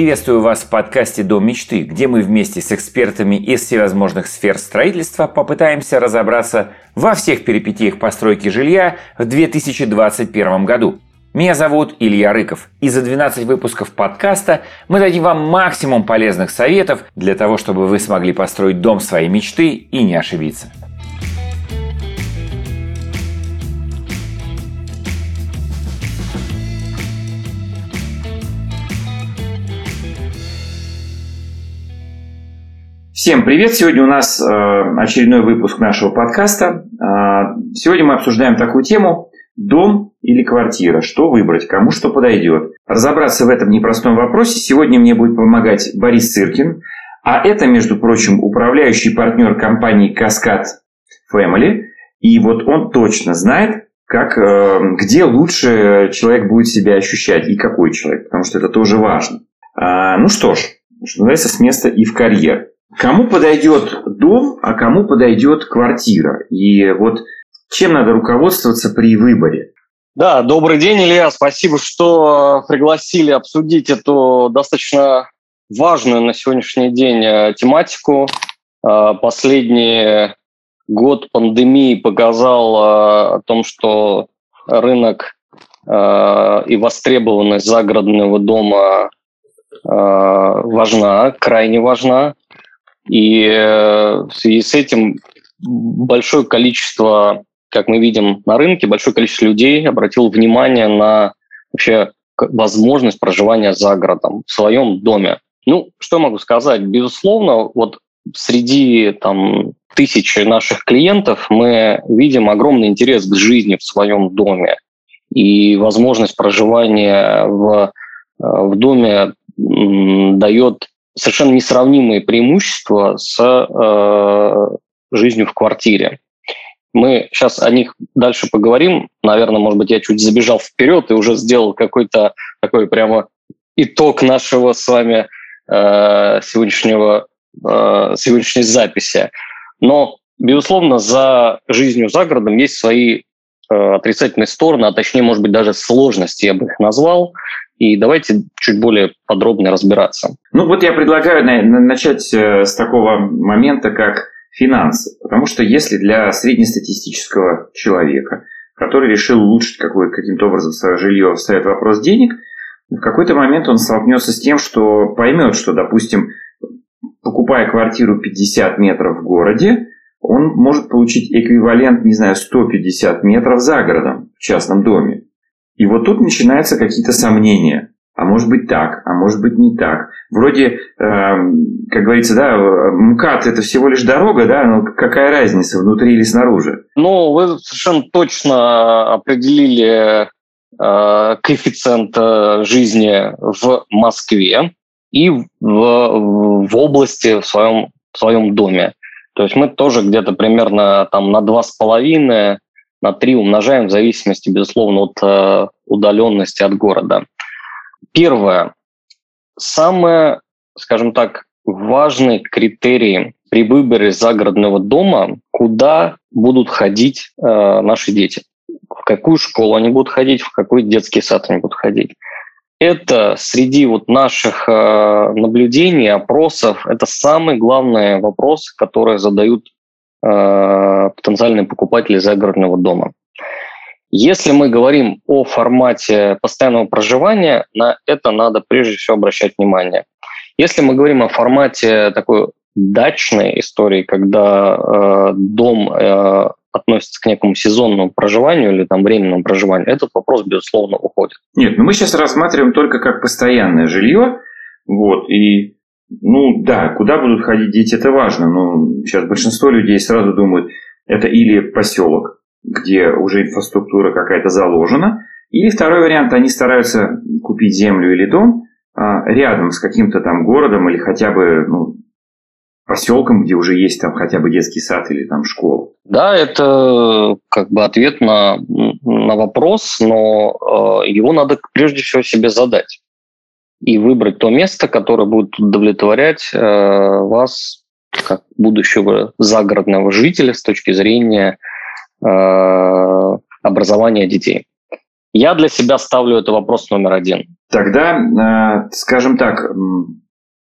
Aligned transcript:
Приветствую 0.00 0.40
вас 0.40 0.62
в 0.62 0.70
подкасте 0.70 1.22
«Дом 1.22 1.44
мечты», 1.44 1.82
где 1.82 2.08
мы 2.08 2.22
вместе 2.22 2.62
с 2.62 2.72
экспертами 2.72 3.36
из 3.36 3.60
всевозможных 3.66 4.28
сфер 4.28 4.56
строительства 4.56 5.26
попытаемся 5.26 6.00
разобраться 6.00 6.70
во 6.94 7.12
всех 7.12 7.44
перипетиях 7.44 7.98
постройки 7.98 8.48
жилья 8.48 8.96
в 9.18 9.26
2021 9.26 10.64
году. 10.64 11.00
Меня 11.34 11.54
зовут 11.54 11.96
Илья 12.00 12.32
Рыков, 12.32 12.70
и 12.80 12.88
за 12.88 13.02
12 13.02 13.44
выпусков 13.44 13.90
подкаста 13.90 14.62
мы 14.88 15.00
дадим 15.00 15.24
вам 15.24 15.46
максимум 15.46 16.04
полезных 16.04 16.50
советов 16.50 17.04
для 17.14 17.34
того, 17.34 17.58
чтобы 17.58 17.86
вы 17.86 17.98
смогли 17.98 18.32
построить 18.32 18.80
дом 18.80 19.00
своей 19.00 19.28
мечты 19.28 19.68
и 19.68 20.02
не 20.02 20.16
ошибиться. 20.16 20.72
Всем 33.22 33.44
привет! 33.44 33.74
Сегодня 33.74 34.02
у 34.02 34.06
нас 34.06 34.40
э, 34.40 34.44
очередной 34.96 35.42
выпуск 35.42 35.78
нашего 35.78 36.08
подкаста. 36.08 36.86
Э, 36.98 37.54
сегодня 37.74 38.06
мы 38.06 38.14
обсуждаем 38.14 38.56
такую 38.56 38.82
тему 38.82 39.28
«Дом 39.56 40.12
или 40.22 40.42
квартира? 40.42 41.02
Что 41.02 41.30
выбрать? 41.30 41.66
Кому 41.66 41.90
что 41.90 42.14
подойдет?» 42.14 42.72
Разобраться 42.86 43.44
в 43.44 43.50
этом 43.50 43.68
непростом 43.68 44.16
вопросе 44.16 44.58
сегодня 44.58 44.98
мне 44.98 45.14
будет 45.14 45.36
помогать 45.36 45.90
Борис 45.94 46.32
Циркин, 46.32 46.80
а 47.22 47.46
это, 47.46 47.66
между 47.66 47.98
прочим, 47.98 48.42
управляющий 48.42 49.14
партнер 49.14 49.54
компании 49.58 50.14
«Каскад 50.14 50.68
Family». 51.30 51.82
И 52.20 52.38
вот 52.38 52.66
он 52.66 52.90
точно 52.90 53.34
знает, 53.34 53.88
как, 54.06 54.38
э, 54.38 54.80
где 54.98 55.24
лучше 55.24 56.08
человек 56.14 56.48
будет 56.48 56.68
себя 56.68 56.94
ощущать 56.94 57.46
и 57.50 57.56
какой 57.58 57.92
человек, 57.92 58.24
потому 58.24 58.44
что 58.44 58.56
это 58.56 58.70
тоже 58.70 58.96
важно. 58.96 59.40
Ну 59.76 60.28
что 60.28 60.54
ж, 60.54 60.60
что 61.04 61.20
называется, 61.20 61.50
с 61.50 61.60
места 61.60 61.90
и 61.90 62.04
в 62.04 62.14
карьер. 62.14 62.70
Кому 62.98 63.28
подойдет 63.28 64.02
дом, 64.18 64.58
а 64.62 64.74
кому 64.74 65.06
подойдет 65.06 65.64
квартира? 65.64 66.44
И 66.50 66.90
вот 66.92 67.20
чем 67.70 67.92
надо 67.92 68.12
руководствоваться 68.12 68.90
при 68.90 69.16
выборе? 69.16 69.72
Да, 70.16 70.42
добрый 70.42 70.78
день, 70.78 70.98
Илья. 70.98 71.30
Спасибо, 71.30 71.78
что 71.78 72.64
пригласили 72.68 73.30
обсудить 73.30 73.90
эту 73.90 74.50
достаточно 74.52 75.30
важную 75.70 76.20
на 76.20 76.34
сегодняшний 76.34 76.90
день 76.90 77.24
э, 77.24 77.54
тематику. 77.56 78.26
Э, 78.86 79.14
последний 79.22 80.34
год 80.88 81.30
пандемии 81.30 81.94
показал 81.94 82.74
э, 82.74 83.34
о 83.36 83.40
том, 83.44 83.62
что 83.64 84.26
рынок 84.66 85.36
и 85.86 86.76
востребованность 86.76 87.66
загородного 87.66 88.38
дома 88.38 89.10
важна, 89.82 91.30
крайне 91.32 91.80
важна. 91.80 92.34
И 93.10 93.42
э, 93.42 94.22
в 94.22 94.30
связи 94.32 94.62
с 94.62 94.72
этим 94.72 95.18
большое 95.58 96.44
количество, 96.44 97.42
как 97.68 97.88
мы 97.88 97.98
видим 97.98 98.42
на 98.46 98.56
рынке, 98.56 98.86
большое 98.86 99.12
количество 99.12 99.46
людей 99.46 99.86
обратило 99.86 100.28
внимание 100.28 100.86
на 100.86 101.32
вообще 101.72 102.12
возможность 102.36 103.18
проживания 103.18 103.72
за 103.72 103.96
городом, 103.96 104.44
в 104.46 104.52
своем 104.52 105.00
доме. 105.00 105.40
Ну, 105.66 105.90
что 105.98 106.20
могу 106.20 106.38
сказать? 106.38 106.82
Безусловно, 106.82 107.68
вот 107.74 107.98
среди 108.32 109.10
там, 109.10 109.72
тысячи 109.96 110.38
наших 110.40 110.84
клиентов 110.84 111.48
мы 111.50 112.00
видим 112.08 112.48
огромный 112.48 112.86
интерес 112.86 113.26
к 113.26 113.34
жизни 113.34 113.76
в 113.76 113.82
своем 113.82 114.36
доме. 114.36 114.76
И 115.34 115.74
возможность 115.76 116.36
проживания 116.36 117.44
в, 117.46 117.72
э, 117.82 117.90
в 118.38 118.76
доме 118.76 119.32
дает 119.56 120.89
совершенно 121.20 121.52
несравнимые 121.52 122.20
преимущества 122.20 123.16
с 123.16 123.38
э, 123.38 124.76
жизнью 125.12 125.46
в 125.46 125.52
квартире. 125.52 126.20
Мы 126.92 127.28
сейчас 127.32 127.60
о 127.60 127.70
них 127.70 127.94
дальше 128.14 128.48
поговорим. 128.50 129.08
Наверное, 129.22 129.60
может 129.60 129.78
быть, 129.78 129.90
я 129.90 130.00
чуть 130.00 130.20
забежал 130.20 130.58
вперед 130.58 131.10
и 131.10 131.14
уже 131.14 131.36
сделал 131.36 131.72
какой-то 131.72 132.34
такой 132.60 132.88
прямо 132.88 133.28
итог 133.76 134.22
нашего 134.22 134.72
с 134.72 134.88
вами 134.88 135.28
э, 135.70 136.40
сегодняшнего, 136.42 137.26
э, 137.64 138.14
сегодняшней 138.16 138.62
записи. 138.62 139.30
Но, 139.80 140.16
безусловно, 140.38 140.98
за 140.98 141.60
жизнью 141.68 142.08
за 142.08 142.24
городом 142.24 142.56
есть 142.56 142.76
свои 142.76 143.22
отрицательные 143.70 144.46
стороны, 144.46 144.86
а 144.86 144.92
точнее, 144.92 145.22
может 145.22 145.42
быть, 145.42 145.52
даже 145.52 145.72
сложности, 145.72 146.46
я 146.46 146.54
бы 146.54 146.66
их 146.66 146.78
назвал. 146.78 147.32
И 147.78 147.96
давайте 147.96 148.42
чуть 148.60 148.78
более 148.78 149.12
подробно 149.26 149.70
разбираться. 149.70 150.36
Ну 150.52 150.66
вот 150.66 150.82
я 150.82 150.92
предлагаю 150.92 151.44
начать 151.44 152.34
э, 152.34 152.64
с 152.64 152.74
такого 152.74 153.18
момента, 153.18 153.90
как 153.90 154.28
финансы. 154.50 155.18
Потому 155.22 155.46
что 155.46 155.62
если 155.62 155.96
для 155.96 156.30
среднестатистического 156.30 157.70
человека, 157.72 158.44
который 158.74 159.08
решил 159.08 159.40
улучшить 159.40 159.78
каким-то 159.78 160.46
образом 160.46 160.72
свое 160.72 160.98
жилье, 160.98 161.34
встает 161.34 161.64
вопрос 161.64 162.00
денег, 162.00 162.34
в 162.90 162.98
какой-то 162.98 163.34
момент 163.34 163.68
он 163.68 163.78
столкнется 163.78 164.32
с 164.32 164.40
тем, 164.40 164.58
что 164.58 165.14
поймет, 165.14 165.54
что, 165.54 165.72
допустим, 165.72 166.30
покупая 167.22 167.70
квартиру 167.70 168.20
50 168.20 168.78
метров 168.78 169.18
в 169.20 169.24
городе, 169.24 169.86
он 170.20 170.54
может 170.54 170.88
получить 170.88 171.32
эквивалент, 171.32 172.04
не 172.04 172.14
знаю, 172.14 172.36
150 172.36 173.24
метров 173.24 173.60
за 173.60 173.82
городом 173.82 174.30
в 174.36 174.40
частном 174.40 174.82
доме. 174.84 175.24
И 175.76 175.86
вот 175.86 176.04
тут 176.04 176.20
начинаются 176.20 176.78
какие-то 176.78 177.12
сомнения. 177.12 177.94
А 178.14 178.24
может 178.26 178.50
быть 178.50 178.68
так, 178.68 179.00
а 179.06 179.14
может 179.14 179.40
быть 179.40 179.56
не 179.56 179.76
так. 179.76 180.10
Вроде, 180.30 180.66
э, 180.66 180.78
как 180.98 182.04
говорится, 182.04 182.34
да, 182.34 182.54
МКАД 182.54 183.46
это 183.46 183.62
всего 183.62 183.88
лишь 183.88 184.02
дорога, 184.02 184.46
да, 184.46 184.64
но 184.64 184.82
какая 184.82 185.30
разница, 185.30 185.78
внутри 185.78 186.12
или 186.14 186.22
снаружи? 186.22 186.84
Ну, 186.96 187.32
вы 187.32 187.58
совершенно 187.58 188.02
точно 188.12 189.14
определили 189.14 190.28
э, 190.28 191.36
коэффициент 191.42 192.14
э, 192.18 192.64
жизни 192.64 193.32
в 193.38 193.86
Москве 193.88 194.72
и 195.12 195.30
в, 195.30 195.46
в 195.60 196.76
области 196.76 197.40
в 197.40 197.46
своем, 197.46 197.88
в 198.12 198.18
своем 198.18 198.54
доме. 198.54 198.92
То 199.40 199.44
есть 199.44 199.56
мы 199.56 199.68
тоже 199.68 200.02
где-то 200.02 200.32
примерно 200.32 201.08
там 201.10 201.32
на 201.32 201.40
два 201.40 201.62
с 201.62 201.74
половиной 201.74 202.58
на 203.00 203.14
3 203.14 203.36
умножаем 203.36 203.86
в 203.86 203.90
зависимости, 203.90 204.50
безусловно, 204.50 205.04
от 205.04 205.14
э, 205.22 205.66
удаленности 205.86 206.62
от 206.62 206.74
города. 206.74 207.24
Первое. 208.12 208.74
Самое, 209.58 210.40
скажем 210.76 211.14
так, 211.14 211.44
важный 211.64 212.40
критерий 212.40 213.32
при 213.50 213.62
выборе 213.62 214.12
загородного 214.12 214.78
дома, 214.78 215.38
куда 215.52 216.16
будут 216.30 216.68
ходить 216.68 217.30
э, 217.42 217.80
наши 217.80 218.12
дети, 218.12 218.42
в 218.90 219.04
какую 219.06 219.38
школу 219.38 219.74
они 219.74 219.88
будут 219.88 220.12
ходить, 220.12 220.42
в 220.42 220.52
какой 220.52 220.82
детский 220.82 221.22
сад 221.22 221.46
они 221.48 221.60
будут 221.60 221.78
ходить. 221.78 222.12
Это 222.80 223.34
среди 223.36 223.86
вот 223.86 224.08
наших 224.08 224.68
э, 224.68 225.32
наблюдений, 225.34 226.08
опросов, 226.08 226.86
это 226.86 227.06
самый 227.06 227.58
главный 227.58 228.20
вопрос, 228.20 228.72
который 228.72 229.18
задают 229.18 229.68
Э, 230.22 231.10
потенциальные 231.16 231.64
покупатели 231.64 232.18
загородного 232.18 232.76
дома. 232.76 233.12
Если 234.10 234.52
мы 234.52 234.68
говорим 234.68 235.22
о 235.26 235.44
формате 235.44 236.36
постоянного 236.42 236.84
проживания, 236.86 237.64
на 237.72 237.96
это 238.06 238.30
надо 238.30 238.62
прежде 238.66 238.96
всего 238.96 239.16
обращать 239.16 239.54
внимание. 239.56 240.04
Если 240.58 240.82
мы 240.82 240.94
говорим 240.94 241.22
о 241.22 241.28
формате 241.28 242.10
такой 242.10 242.48
дачной 242.74 243.58
истории, 243.60 244.02
когда 244.02 244.76
э, 244.76 245.32
дом 245.36 245.90
э, 245.90 246.50
относится 246.72 247.20
к 247.20 247.26
некому 247.26 247.54
сезонному 247.54 248.10
проживанию 248.10 248.72
или 248.72 248.84
там 248.84 249.02
временному 249.02 249.42
проживанию, 249.42 249.88
этот 249.88 250.10
вопрос, 250.14 250.44
безусловно, 250.46 250.96
уходит. 250.96 251.38
Нет, 251.56 251.78
но 251.78 251.84
мы 251.84 251.92
сейчас 251.92 252.14
рассматриваем 252.14 252.72
только 252.72 252.98
как 252.98 253.22
постоянное 253.22 253.86
жилье, 253.86 254.38
вот, 254.86 255.28
и 255.30 255.76
ну 256.10 256.62
да, 256.62 256.88
куда 256.90 257.18
будут 257.18 257.44
ходить 257.44 257.70
дети, 257.70 257.94
это 257.94 258.10
важно. 258.10 258.48
Но 258.50 259.04
сейчас 259.04 259.26
большинство 259.26 259.70
людей 259.70 259.98
сразу 259.98 260.32
думают, 260.32 260.70
это 261.06 261.28
или 261.28 261.60
поселок, 261.60 262.40
где 262.64 263.10
уже 263.10 263.42
инфраструктура 263.42 264.12
какая-то 264.12 264.48
заложена, 264.48 265.26
или 265.50 265.70
второй 265.70 266.00
вариант, 266.00 266.32
они 266.32 266.48
стараются 266.48 267.20
купить 267.42 267.76
землю 267.76 268.12
или 268.12 268.30
дом 268.30 268.64
а, 268.94 269.24
рядом 269.26 269.70
с 269.70 269.80
каким-то 269.80 270.20
там 270.20 270.44
городом 270.44 270.88
или 270.88 270.98
хотя 270.98 271.32
бы 271.32 271.64
ну, 271.66 271.96
поселком, 272.90 273.44
где 273.44 273.54
уже 273.54 273.78
есть 273.78 274.00
там 274.00 274.14
хотя 274.14 274.40
бы 274.40 274.50
детский 274.50 274.80
сад 274.80 275.08
или 275.12 275.24
там 275.28 275.44
школа. 275.44 275.90
Да, 276.04 276.36
это 276.36 277.36
как 277.48 277.70
бы 277.70 277.84
ответ 277.84 278.20
на, 278.20 278.56
на 278.58 279.36
вопрос, 279.36 279.98
но 280.00 281.02
э, 281.04 281.08
его 281.08 281.32
надо 281.32 281.60
прежде 281.72 282.02
всего 282.02 282.22
себе 282.22 282.48
задать 282.48 283.00
и 283.80 283.96
выбрать 283.96 284.38
то 284.38 284.50
место, 284.50 284.88
которое 284.88 285.24
будет 285.24 285.56
удовлетворять 285.56 286.50
э, 286.52 286.58
вас 286.58 287.84
как 288.10 288.42
будущего 288.58 289.34
загородного 289.38 290.10
жителя 290.10 290.52
с 290.52 290.60
точки 290.60 290.90
зрения 290.90 291.58
э, 292.26 293.38
образования 293.62 294.26
детей. 294.26 294.64
Я 295.32 295.54
для 295.54 295.68
себя 295.68 295.96
ставлю 295.96 296.38
это 296.38 296.50
вопрос 296.50 296.90
номер 296.90 297.12
один. 297.12 297.54
Тогда, 297.70 298.88
скажем 298.90 299.38
так, 299.38 299.70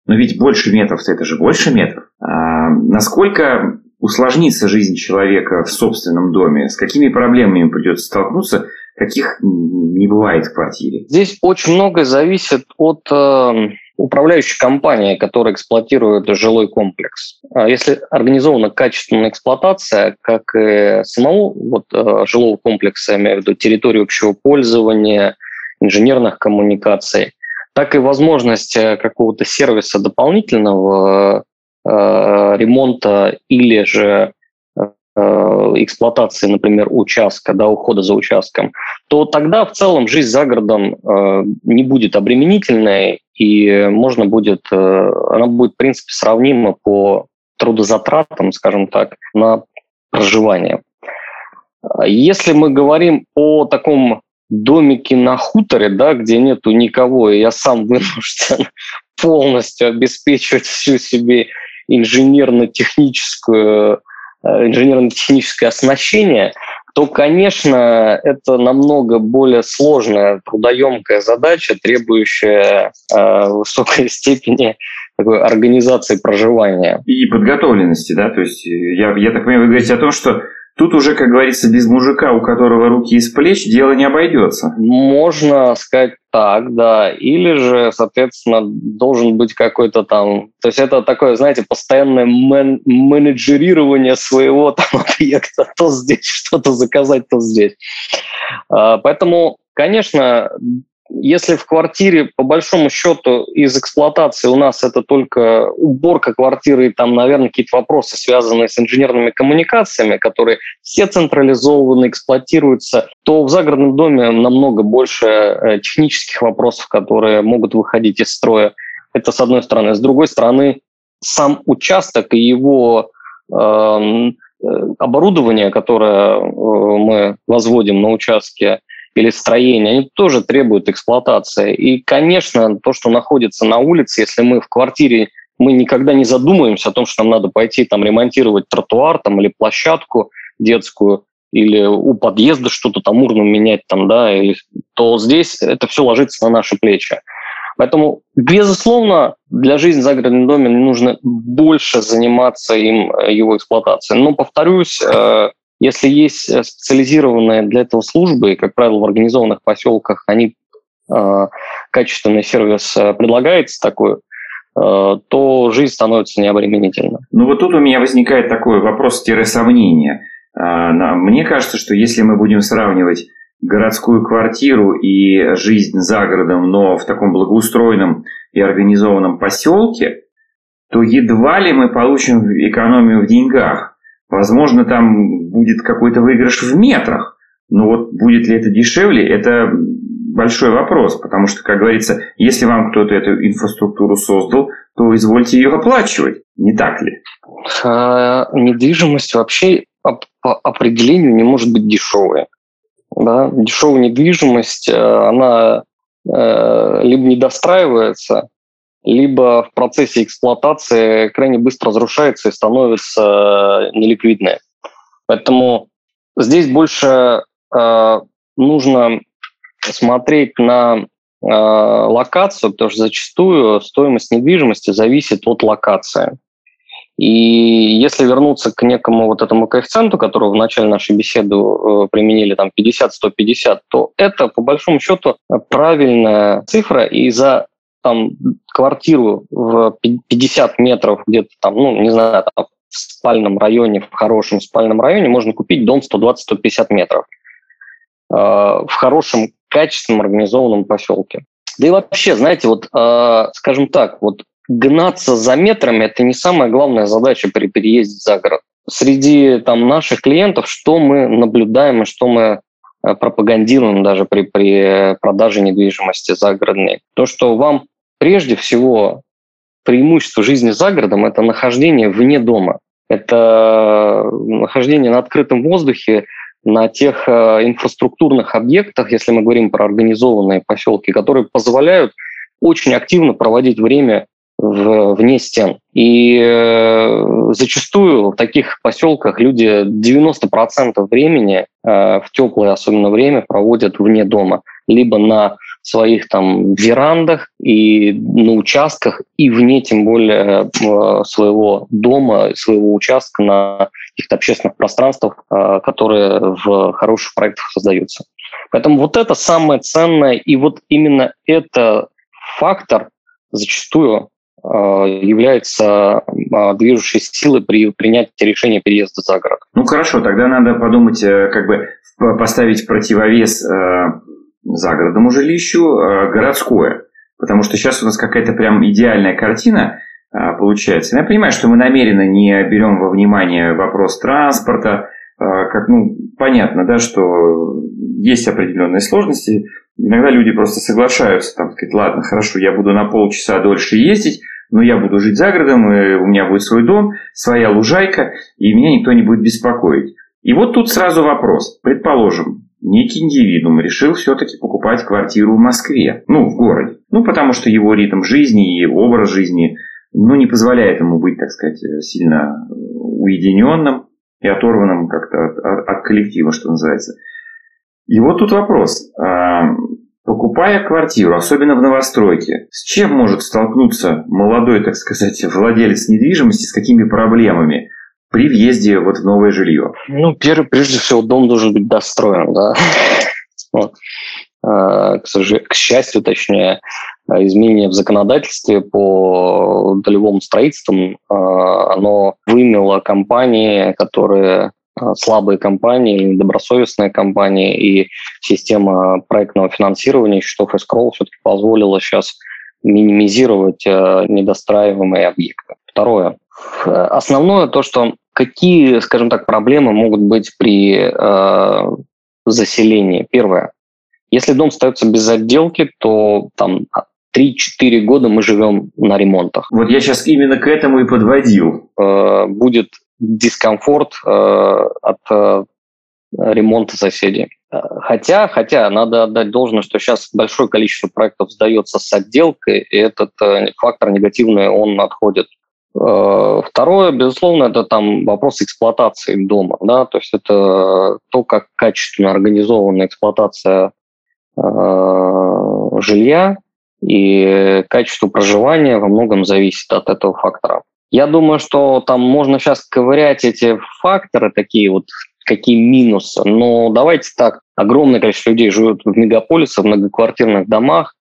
но 0.06 0.14
ведь 0.14 0.38
больше 0.38 0.73
метров 0.73 1.00
это 1.06 1.25
же 1.25 1.38
больше 1.38 1.73
метров. 1.73 2.05
А 2.20 2.69
насколько 2.70 3.81
усложнится 4.00 4.69
жизнь 4.69 4.97
человека 4.97 5.62
в 5.64 5.70
собственном 5.70 6.32
доме? 6.32 6.69
С 6.69 6.76
какими 6.76 7.08
проблемами 7.08 7.69
придется 7.69 8.06
столкнуться, 8.06 8.67
каких 8.97 9.38
не 9.43 10.06
бывает 10.06 10.47
в 10.47 10.55
квартире? 10.55 11.05
Здесь 11.08 11.38
очень 11.43 11.75
многое 11.75 12.05
зависит 12.05 12.64
от 12.76 13.06
э, 13.11 13.69
управляющей 13.97 14.58
компании, 14.58 15.17
которая 15.17 15.52
эксплуатирует 15.52 16.26
жилой 16.35 16.69
комплекс. 16.69 17.41
А 17.55 17.69
если 17.69 18.00
организована 18.11 18.70
качественная 18.70 19.29
эксплуатация, 19.29 20.17
как 20.23 20.43
и 20.56 21.02
самого 21.05 21.52
вот, 21.52 21.85
э, 21.93 22.25
жилого 22.26 22.56
комплекса, 22.56 23.12
я 23.12 23.19
имею 23.19 23.37
в 23.37 23.41
виду 23.43 23.55
территорию 23.55 24.05
общего 24.05 24.35
пользования, 24.43 25.37
инженерных 25.81 26.38
коммуникаций, 26.38 27.32
так 27.81 27.94
и 27.94 27.99
возможность 27.99 28.77
э, 28.77 28.99
какого-то 28.99 29.47
сервиса 29.47 29.99
дополнительного 29.99 31.44
э, 31.88 31.91
ремонта 32.59 33.38
или 33.49 33.85
же 33.85 34.35
э, 34.77 34.82
эксплуатации, 35.77 36.47
например, 36.47 36.88
участка, 36.91 37.55
да, 37.55 37.69
ухода 37.69 38.03
за 38.03 38.12
участком, 38.12 38.73
то 39.09 39.25
тогда 39.25 39.65
в 39.65 39.73
целом 39.73 40.09
жизнь 40.09 40.29
за 40.29 40.44
городом 40.44 40.94
э, 40.94 41.44
не 41.62 41.82
будет 41.82 42.17
обременительной, 42.17 43.23
и 43.35 43.87
можно 43.87 44.26
будет, 44.26 44.67
э, 44.71 45.12
она 45.31 45.47
будет, 45.47 45.73
в 45.73 45.76
принципе, 45.79 46.12
сравнима 46.12 46.76
по 46.83 47.29
трудозатратам, 47.56 48.53
скажем 48.53 48.88
так, 48.88 49.17
на 49.33 49.62
проживание. 50.11 50.83
Если 52.05 52.53
мы 52.53 52.69
говорим 52.69 53.25
о 53.35 53.65
таком 53.65 54.21
домики 54.50 55.14
на 55.14 55.37
хуторе, 55.37 55.88
да, 55.88 56.14
где 56.14 56.38
нету 56.38 56.73
никого, 56.73 57.31
и 57.31 57.41
я 57.41 57.50
сам 57.50 57.87
вынужден 57.87 58.69
полностью 59.20 59.88
обеспечивать 59.88 60.67
всю 60.67 60.99
себе 60.99 61.49
инженерно-техническую 61.88 64.00
э, 64.44 64.67
инженерно-техническое 64.67 65.69
оснащение, 65.69 66.52
то, 66.94 67.06
конечно, 67.06 68.20
это 68.23 68.58
намного 68.58 69.19
более 69.19 69.62
сложная, 69.62 70.41
трудоемкая 70.44 71.20
задача, 71.20 71.76
требующая 71.81 72.93
э, 73.14 73.49
высокой 73.49 74.08
степени 74.11 74.76
такой 75.17 75.43
организации 75.43 76.17
проживания. 76.17 77.02
И 77.06 77.26
подготовленности, 77.26 78.14
да? 78.14 78.31
То 78.31 78.41
есть 78.41 78.64
я, 78.67 79.14
я 79.17 79.32
так 79.32 79.44
понимаю, 79.44 79.61
вы 79.61 79.67
говорите 79.67 79.94
о 79.94 79.99
том, 79.99 80.12
что 80.12 80.43
Тут 80.76 80.94
уже, 80.94 81.14
как 81.14 81.28
говорится, 81.28 81.70
без 81.70 81.87
мужика, 81.87 82.32
у 82.32 82.40
которого 82.40 82.88
руки 82.88 83.14
из 83.17 83.31
плеч, 83.31 83.64
дело 83.64 83.93
не 83.93 84.05
обойдется. 84.05 84.75
Можно 84.78 85.75
сказать 85.75 86.14
так, 86.32 86.75
да. 86.75 87.11
Или 87.11 87.56
же, 87.56 87.93
соответственно, 87.93 88.61
должен 88.64 89.37
быть 89.37 89.52
какой-то 89.52 90.05
там... 90.05 90.50
То 90.62 90.69
есть 90.69 90.78
это 90.78 91.02
такое, 91.02 91.37
знаете, 91.37 91.64
постоянное 91.69 92.25
мен- 92.25 92.81
менеджерирование 92.84 94.17
своего 94.17 94.70
там 94.72 95.02
объекта. 95.02 95.70
То 95.76 95.90
здесь 95.90 96.25
что-то 96.25 96.73
заказать, 96.73 97.28
то 97.28 97.40
здесь. 97.40 97.76
А, 98.69 98.99
поэтому, 98.99 99.58
конечно, 99.75 100.50
если 101.22 101.56
в 101.56 101.67
квартире, 101.67 102.31
по 102.37 102.43
большому 102.43 102.90
счету, 102.90 103.44
из 103.55 103.76
эксплуатации 103.76 104.49
у 104.49 104.56
нас 104.56 104.82
это 104.82 105.02
только 105.02 105.70
уборка 105.70 106.34
квартиры 106.34 106.87
и 106.87 106.93
там, 106.93 107.14
наверное, 107.14 107.49
какие-то 107.49 107.76
вопросы, 107.76 108.17
связанные 108.17 108.69
с 108.69 108.78
инженерными 108.78 109.31
коммуникациями, 109.31 110.17
которые 110.17 110.58
все 110.82 111.06
централизованы, 111.06 112.08
эксплуатируются, 112.08 113.08
то 113.25 113.44
в 113.44 113.49
загородном 113.49 113.96
доме 113.96 114.31
намного 114.31 114.82
больше 114.82 115.26
э, 115.26 115.78
технических 115.81 116.43
вопросов, 116.43 116.88
которые 116.88 117.43
могут 117.43 117.75
выходить 117.75 118.20
из 118.20 118.32
строя. 118.32 118.75
Это 119.12 119.32
с 119.32 119.40
одной 119.40 119.62
стороны. 119.62 119.94
С 119.94 120.00
другой 120.00 120.28
стороны, 120.28 120.81
сам 121.20 121.61
участок 121.66 122.32
и 122.32 122.38
его 122.38 123.11
эм, 123.52 124.28
э, 124.28 124.66
оборудование, 124.99 125.70
которое 125.70 126.38
э, 126.38 126.40
мы 126.43 127.37
возводим 127.46 128.00
на 128.00 128.11
участке, 128.11 128.81
или 129.15 129.31
строения, 129.31 129.91
они 129.91 130.11
тоже 130.15 130.43
требуют 130.43 130.89
эксплуатации. 130.89 131.75
И, 131.75 132.03
конечно, 132.03 132.79
то, 132.79 132.93
что 132.93 133.11
находится 133.11 133.65
на 133.65 133.79
улице, 133.79 134.23
если 134.23 134.43
мы 134.43 134.61
в 134.61 134.69
квартире, 134.69 135.29
мы 135.59 135.73
никогда 135.73 136.15
не 136.15 136.25
задумываемся 136.25 136.89
о 136.89 136.93
том, 136.93 137.07
что 137.07 137.23
нам 137.23 137.33
надо 137.33 137.49
пойти 137.49 137.85
там 137.85 138.05
ремонтировать 138.05 138.69
тротуар 138.69 139.19
там, 139.19 139.41
или 139.41 139.53
площадку 139.57 140.31
детскую, 140.59 141.25
или 141.53 141.85
у 141.85 142.15
подъезда 142.15 142.71
что-то 142.71 143.01
там 143.01 143.23
урну 143.23 143.43
менять, 143.43 143.83
там, 143.89 144.09
да, 144.09 144.35
или, 144.35 144.57
то 144.95 145.19
здесь 145.19 145.61
это 145.61 145.87
все 145.87 146.05
ложится 146.05 146.45
на 146.47 146.51
наши 146.51 146.77
плечи. 146.81 147.21
Поэтому, 147.77 148.21
безусловно, 148.37 149.37
для 149.49 149.79
жизни 149.79 150.01
в 150.01 150.05
загородном 150.05 150.47
доме 150.47 150.69
нужно 150.69 151.19
больше 151.23 152.03
заниматься 152.03 152.75
им, 152.75 153.11
э, 153.12 153.33
его 153.33 153.57
эксплуатацией. 153.57 154.23
Но, 154.23 154.35
повторюсь, 154.35 155.01
э, 155.01 155.51
если 155.81 156.09
есть 156.09 156.49
э, 156.50 156.62
специализированные 156.62 157.62
для 157.62 157.81
этого 157.81 158.03
службы, 158.03 158.55
как 158.56 158.75
правило, 158.75 158.99
в 159.00 159.05
организованных 159.05 159.62
поселках, 159.62 160.25
они 160.27 160.55
э, 161.12 161.47
качественный 161.91 162.43
сервис 162.43 162.97
э, 162.97 163.15
предлагается 163.15 163.81
такой, 163.81 164.19
то 164.73 165.71
жизнь 165.73 165.93
становится 165.93 166.41
необременительной. 166.41 167.19
Ну 167.32 167.47
вот 167.47 167.59
тут 167.59 167.75
у 167.75 167.81
меня 167.81 167.99
возникает 167.99 168.49
такой 168.49 168.81
вопрос-сомнение. 168.81 170.23
Мне 170.55 171.44
кажется, 171.44 171.77
что 171.77 171.93
если 171.93 172.23
мы 172.23 172.37
будем 172.37 172.61
сравнивать 172.61 173.26
городскую 173.61 174.25
квартиру 174.25 174.93
и 174.93 175.56
жизнь 175.56 175.99
за 175.99 176.25
городом, 176.25 176.71
но 176.71 176.97
в 176.97 177.05
таком 177.05 177.33
благоустроенном 177.33 178.25
и 178.53 178.61
организованном 178.61 179.41
поселке, 179.41 180.23
то 180.91 181.03
едва 181.03 181.59
ли 181.59 181.73
мы 181.73 181.88
получим 181.88 182.41
экономию 182.69 183.23
в 183.23 183.26
деньгах. 183.26 183.89
Возможно, 184.31 184.85
там 184.85 185.50
будет 185.50 185.82
какой-то 185.82 186.21
выигрыш 186.21 186.62
в 186.62 186.77
метрах. 186.77 187.37
Но 187.69 187.87
вот 187.87 188.12
будет 188.12 188.49
ли 188.49 188.56
это 188.56 188.71
дешевле, 188.71 189.29
это 189.29 189.71
большой 190.35 190.71
вопрос, 190.71 191.17
потому 191.17 191.47
что, 191.47 191.62
как 191.62 191.78
говорится, 191.78 192.23
если 192.37 192.64
вам 192.64 192.90
кто-то 192.90 193.14
эту 193.14 193.45
инфраструктуру 193.47 194.16
создал, 194.16 194.71
то 194.97 195.14
извольте 195.14 195.57
ее 195.59 195.71
оплачивать, 195.71 196.43
не 196.57 196.76
так 196.76 197.02
ли? 197.02 197.23
А, 197.85 198.49
недвижимость 198.52 199.35
вообще 199.35 199.85
по 200.02 200.54
определению 200.62 201.35
не 201.35 201.43
может 201.43 201.73
быть 201.73 201.87
дешевой. 201.87 202.47
Да? 203.14 203.50
Дешевая 203.52 204.00
недвижимость, 204.00 204.88
э, 204.88 204.95
она 204.95 205.83
э, 206.26 207.00
либо 207.02 207.23
не 207.23 207.37
достраивается, 207.37 208.49
либо 209.02 209.64
в 209.64 209.75
процессе 209.75 210.23
эксплуатации 210.23 211.28
крайне 211.28 211.59
быстро 211.59 211.88
разрушается 211.88 212.49
и 212.49 212.52
становится 212.52 213.90
неликвидной. 213.95 214.59
Поэтому 215.26 215.88
здесь 216.37 216.69
больше 216.69 217.42
э, 217.75 218.21
нужно 218.57 219.21
смотреть 219.80 220.59
на 220.59 220.99
э, 220.99 221.07
локацию, 221.40 222.73
потому 222.73 222.90
что 222.90 223.02
зачастую 223.02 223.80
стоимость 223.80 224.30
недвижимости 224.30 224.90
зависит 224.90 225.47
от 225.47 225.62
локации. 225.62 226.38
И 227.16 227.99
если 228.00 228.25
вернуться 228.25 228.73
к 228.75 228.83
некому 228.83 229.26
вот 229.26 229.42
этому 229.42 229.69
коэффициенту, 229.69 230.16
которого 230.16 230.52
в 230.52 230.57
начале 230.57 230.88
нашей 230.88 231.16
беседы 231.16 231.54
э, 231.54 232.09
применили, 232.11 232.54
там 232.54 232.71
50-150, 232.78 233.80
то 233.88 234.12
это, 234.16 234.49
по 234.49 234.62
большому 234.62 235.00
счету, 235.00 235.37
правильная 235.69 236.62
цифра, 236.62 237.04
и 237.04 237.30
за 237.30 237.66
там 238.02 238.30
квартиру 238.73 239.45
в 239.50 239.97
50 240.00 240.78
метров 240.78 241.23
где-то 241.26 241.49
там, 241.61 241.75
ну, 241.75 242.00
не 242.00 242.11
знаю, 242.11 242.45
там, 242.54 242.66
в 242.90 242.99
спальном 242.99 243.59
районе, 243.59 244.00
в 244.00 244.12
хорошем 244.12 244.61
спальном 244.61 245.00
районе 245.00 245.28
можно 245.28 245.52
купить 245.52 245.85
дом 245.85 246.00
120-150 246.00 246.87
метров 246.90 247.25
э, 248.30 248.35
в 248.35 248.90
хорошем, 248.90 249.49
качественном, 249.69 250.23
организованном 250.23 250.85
поселке. 250.85 251.45
Да 251.78 251.87
и 251.87 251.90
вообще, 251.90 252.35
знаете, 252.35 252.69
вот, 252.69 252.88
э, 252.92 253.47
скажем 253.52 253.88
так, 253.88 254.21
вот 254.21 254.42
гнаться 254.69 255.37
за 255.37 255.57
метрами– 255.57 256.04
это 256.07 256.23
не 256.23 256.35
самая 256.35 256.69
главная 256.69 257.07
задача 257.07 257.49
при 257.52 257.69
переезде 257.69 258.19
за 258.19 258.38
город. 258.38 258.61
Среди 258.88 259.59
там, 259.61 259.88
наших 259.88 260.21
клиентов, 260.21 260.69
что 260.69 260.99
мы 260.99 261.28
наблюдаем 261.28 262.02
и 262.02 262.07
что 262.07 262.26
мы 262.26 262.61
э, 263.07 263.14
пропагандируем 263.14 264.02
даже 264.02 264.25
при, 264.25 264.42
при 264.42 265.16
продаже 265.21 265.61
недвижимости 265.61 266.35
загородной. 266.35 267.00
То, 267.14 267.26
что 267.26 267.57
вам 267.57 267.85
прежде 268.21 268.55
всего 268.55 269.23
преимущество 269.85 270.45
жизни 270.45 270.71
за 270.71 270.93
городом– 270.93 271.25
это 271.27 271.43
нахождение 271.43 272.11
вне 272.11 272.39
дома. 272.39 272.79
Это 273.09 274.31
нахождение 274.33 275.11
на 275.11 275.19
открытом 275.19 275.65
воздухе, 275.65 276.27
на 276.62 276.89
тех 276.89 277.25
э, 277.27 277.33
инфраструктурных 277.65 278.55
объектах, 278.55 279.11
если 279.11 279.33
мы 279.33 279.43
говорим 279.43 279.71
про 279.71 279.87
организованные 279.87 280.62
поселки, 280.65 281.11
которые 281.11 281.49
позволяют 281.50 282.12
очень 282.61 282.93
активно 282.93 283.33
проводить 283.33 283.81
время 283.81 284.27
в, 284.59 285.15
вне 285.15 285.39
стен. 285.39 285.79
И 285.95 286.39
э, 286.39 287.25
зачастую 287.53 288.31
в 288.31 288.37
таких 288.37 288.79
поселках 288.83 289.41
люди 289.41 289.85
90% 289.85 291.09
времени 291.11 291.65
э, 291.65 291.67
в 292.21 292.27
теплое 292.33 292.73
особенно 292.73 293.09
время 293.09 293.43
проводят 293.49 293.99
вне 293.99 294.25
дома, 294.25 294.61
либо 294.87 295.17
на 295.17 295.57
своих 295.82 296.28
там 296.28 296.75
верандах 296.75 297.49
и 297.58 298.12
на 298.12 298.52
участках, 298.52 299.22
и 299.37 299.50
вне 299.50 299.80
тем 299.80 300.04
более 300.04 300.70
э, 300.80 301.25
своего 301.25 301.87
дома, 301.90 302.50
своего 302.54 302.94
участка 302.94 303.42
на 303.42 303.88
каких-то 304.10 304.37
общественных 304.37 304.76
пространствах, 304.76 305.44
э, 305.50 305.80
которые 305.82 306.56
в 306.64 306.92
хороших 306.92 307.34
проектах 307.34 307.70
создаются. 307.72 308.25
Поэтому 308.70 308.99
вот 308.99 309.16
это 309.16 309.34
самое 309.34 309.80
ценное, 309.80 310.34
и 310.34 310.56
вот 310.56 310.80
именно 310.88 311.32
это 311.46 312.08
фактор 312.58 313.08
зачастую 313.50 314.28
э, 314.62 314.68
является 314.68 316.22
движущей 316.75 317.20
силой 317.20 317.62
при 317.62 317.90
принятии 317.90 318.44
решения 318.44 318.80
переезда 318.80 319.22
за 319.22 319.38
город. 319.38 319.60
Ну 319.75 319.84
хорошо, 319.84 320.20
тогда 320.20 320.46
надо 320.46 320.75
подумать, 320.75 321.20
как 321.20 321.66
бы 321.66 321.88
поставить 322.38 322.87
противовес 322.87 323.64
загородному 324.62 325.31
жилищу 325.31 325.99
э, 325.99 326.31
городское. 326.31 327.05
Потому 327.38 327.62
что 327.62 327.76
сейчас 327.76 328.02
у 328.02 328.07
нас 328.07 328.17
какая-то 328.17 328.52
прям 328.52 328.85
идеальная 328.85 329.37
картина 329.37 330.00
э, 330.33 330.38
получается. 330.59 331.17
Я 331.17 331.25
понимаю, 331.25 331.52
что 331.52 331.69
мы 331.69 331.76
намеренно 331.76 332.26
не 332.29 332.62
берем 332.69 332.99
во 332.99 333.11
внимание 333.11 333.75
вопрос 333.75 334.19
транспорта, 334.21 335.09
э, 335.38 335.45
как, 335.45 335.88
ну, 335.88 336.17
понятно, 336.38 336.87
да, 336.87 336.99
что 336.99 337.83
есть 338.19 338.47
определенные 338.49 339.00
сложности. 339.00 339.67
Иногда 339.97 340.31
люди 340.31 340.52
просто 340.52 340.81
соглашаются, 340.81 341.57
там, 341.57 341.73
сказать, 341.73 341.95
ладно, 341.95 342.23
хорошо, 342.23 342.59
я 342.59 342.73
буду 342.73 342.93
на 342.93 343.07
полчаса 343.07 343.61
дольше 343.61 343.97
ездить, 343.97 344.40
но 344.71 344.83
я 344.83 344.99
буду 344.99 345.19
жить 345.19 345.37
за 345.37 345.50
городом, 345.50 345.85
у 345.85 346.26
меня 346.26 346.49
будет 346.49 346.62
свой 346.62 346.87
дом, 346.87 347.11
своя 347.35 347.71
лужайка, 347.71 348.33
и 348.57 348.73
меня 348.73 348.99
никто 348.99 349.12
не 349.12 349.23
будет 349.23 349.43
беспокоить. 349.43 350.14
И 350.43 350.55
вот 350.55 350.73
тут 350.73 350.88
сразу 350.88 351.23
вопрос. 351.23 351.81
Предположим, 351.83 352.70
некий 352.82 353.25
индивидуум 353.25 353.80
решил 353.80 354.14
все-таки 354.14 354.58
покупать 354.58 355.04
квартиру 355.04 355.54
в 355.54 355.58
Москве, 355.58 356.25
ну, 356.28 356.49
в 356.49 356.56
городе. 356.56 356.99
Ну, 357.10 357.25
потому 357.25 357.52
что 357.52 357.70
его 357.70 357.94
ритм 357.94 358.22
жизни 358.22 358.80
и 358.80 358.87
образ 358.87 359.30
жизни, 359.30 359.76
ну, 360.12 360.34
не 360.34 360.46
позволяет 360.46 361.00
ему 361.00 361.18
быть, 361.18 361.38
так 361.38 361.50
сказать, 361.50 361.78
сильно 362.02 362.66
уединенным 362.70 364.06
и 364.40 364.49
оторванным 364.49 365.08
как-то 365.08 365.38
от, 365.46 365.58
от, 365.58 365.88
от 365.88 366.04
коллектива, 366.04 366.52
что 366.52 366.70
называется. 366.70 367.14
И 368.06 368.18
вот 368.18 368.38
тут 368.38 368.50
вопрос. 368.52 369.12
А, 369.20 369.70
покупая 370.25 370.87
квартиру, 370.87 371.37
особенно 371.37 371.76
в 371.76 371.82
новостройке, 371.82 372.66
с 372.70 372.82
чем 372.82 373.12
может 373.12 373.42
столкнуться 373.42 374.25
молодой, 374.26 374.82
так 374.82 374.96
сказать, 374.96 375.44
владелец 375.54 376.08
недвижимости, 376.08 376.64
с 376.64 376.72
какими 376.72 377.08
проблемами? 377.08 377.90
При 378.30 378.49
въезде 378.49 378.99
вот 378.99 379.18
в 379.18 379.25
новое 379.25 379.50
жилье? 379.50 379.92
Ну, 380.08 380.34
прежде 380.34 380.99
всего, 380.99 381.22
дом 381.22 381.49
должен 381.49 381.72
быть 381.72 381.88
достроен, 381.88 382.52
да. 382.52 382.75
А, 384.62 385.18
к, 385.18 385.25
к 385.25 385.75
счастью, 385.75 386.22
точнее, 386.22 386.80
изменение 387.28 387.88
в 387.88 387.92
законодательстве 387.92 388.82
по 388.82 389.94
долевому 390.04 390.40
строительству, 390.40 391.18
а, 391.28 391.94
оно 391.94 392.34
вымело 392.46 393.00
компании, 393.00 393.92
которые 393.92 394.72
а, 394.96 395.14
слабые 395.14 395.56
компании, 395.56 396.37
добросовестные 396.37 397.10
компании, 397.10 397.75
и 397.75 398.08
система 398.40 399.22
проектного 399.22 399.70
финансирования 399.70 400.40
счетов 400.40 400.75
escrow 400.75 401.10
все-таки 401.14 401.38
позволила 401.42 402.00
сейчас 402.00 402.38
минимизировать 402.82 403.84
недостраиваемые 403.84 405.28
объекты. 405.28 405.75
Второе. 405.87 406.38
Основное 406.85 407.67
то, 407.67 407.83
что 407.83 408.14
какие, 408.33 409.00
скажем 409.00 409.29
так, 409.29 409.47
проблемы 409.47 409.93
могут 409.93 410.21
быть 410.21 410.52
при 410.59 410.95
э, 410.97 411.97
заселении. 412.47 413.26
Первое. 413.31 413.73
Если 414.31 414.52
дом 414.52 414.69
остается 414.69 415.11
без 415.11 415.29
отделки, 415.29 415.90
то 415.99 416.49
там 416.57 416.87
3-4 417.37 418.00
года 418.00 418.29
мы 418.29 418.43
живем 418.43 418.93
на 418.97 419.19
ремонтах. 419.19 419.69
Вот 419.71 419.90
я 419.90 420.00
сейчас 420.00 420.26
именно 420.26 420.57
к 420.57 420.67
этому 420.67 421.00
и 421.00 421.07
подводил. 421.07 421.90
Э, 422.00 422.47
будет 422.47 422.90
дискомфорт 423.19 424.14
э, 424.25 424.31
от 424.31 425.19
э, 425.31 425.64
ремонта 426.38 426.97
соседей. 426.97 427.49
Хотя, 427.71 428.49
хотя 428.49 428.88
надо 428.90 429.25
отдать 429.25 429.50
должное, 429.50 429.83
что 429.83 429.99
сейчас 429.99 430.31
большое 430.33 430.69
количество 430.69 431.09
проектов 431.12 431.52
сдается 431.52 431.99
с 431.99 432.12
отделкой, 432.12 432.81
и 432.81 432.97
этот 432.97 433.31
э, 433.43 433.73
фактор 433.76 434.11
негативный, 434.11 434.69
он 434.69 435.00
отходит 435.00 435.47
Э, 435.50 435.70
второе, 435.92 437.11
безусловно, 437.11 437.64
это 437.64 437.85
там 437.85 438.25
вопрос 438.25 438.62
эксплуатации 438.62 439.44
дома, 439.44 439.76
да, 439.80 440.04
то 440.06 440.18
есть 440.18 440.32
это 440.32 441.18
то, 441.30 441.44
как 441.44 441.66
качественно 441.75 442.30
организована 442.30 443.06
эксплуатация 443.06 443.92
э, 444.56 445.90
жилья 445.99 446.56
и 447.02 447.85
качество 447.88 448.28
проживания 448.28 448.99
во 448.99 449.09
многом 449.09 449.44
зависит 449.44 449.90
от 449.92 450.09
этого 450.09 450.37
фактора. 450.37 450.82
Я 451.11 451.26
думаю, 451.26 451.59
что 451.59 452.00
там 452.00 452.20
можно 452.20 452.61
сейчас 452.61 452.85
ковырять 452.85 453.44
эти 453.44 453.78
факторы, 454.00 454.52
такие 454.54 454.90
вот 454.90 455.06
какие 455.44 455.80
минусы, 455.80 456.42
но 456.44 456.90
давайте 456.90 457.30
так, 457.37 457.62
огромное 457.75 458.20
количество 458.20 458.50
людей 458.50 458.70
живет 458.70 459.00
в 459.04 459.16
мегаполисах, 459.16 459.85
в 459.85 459.88
многоквартирных 459.88 460.68
домах, 460.68 461.16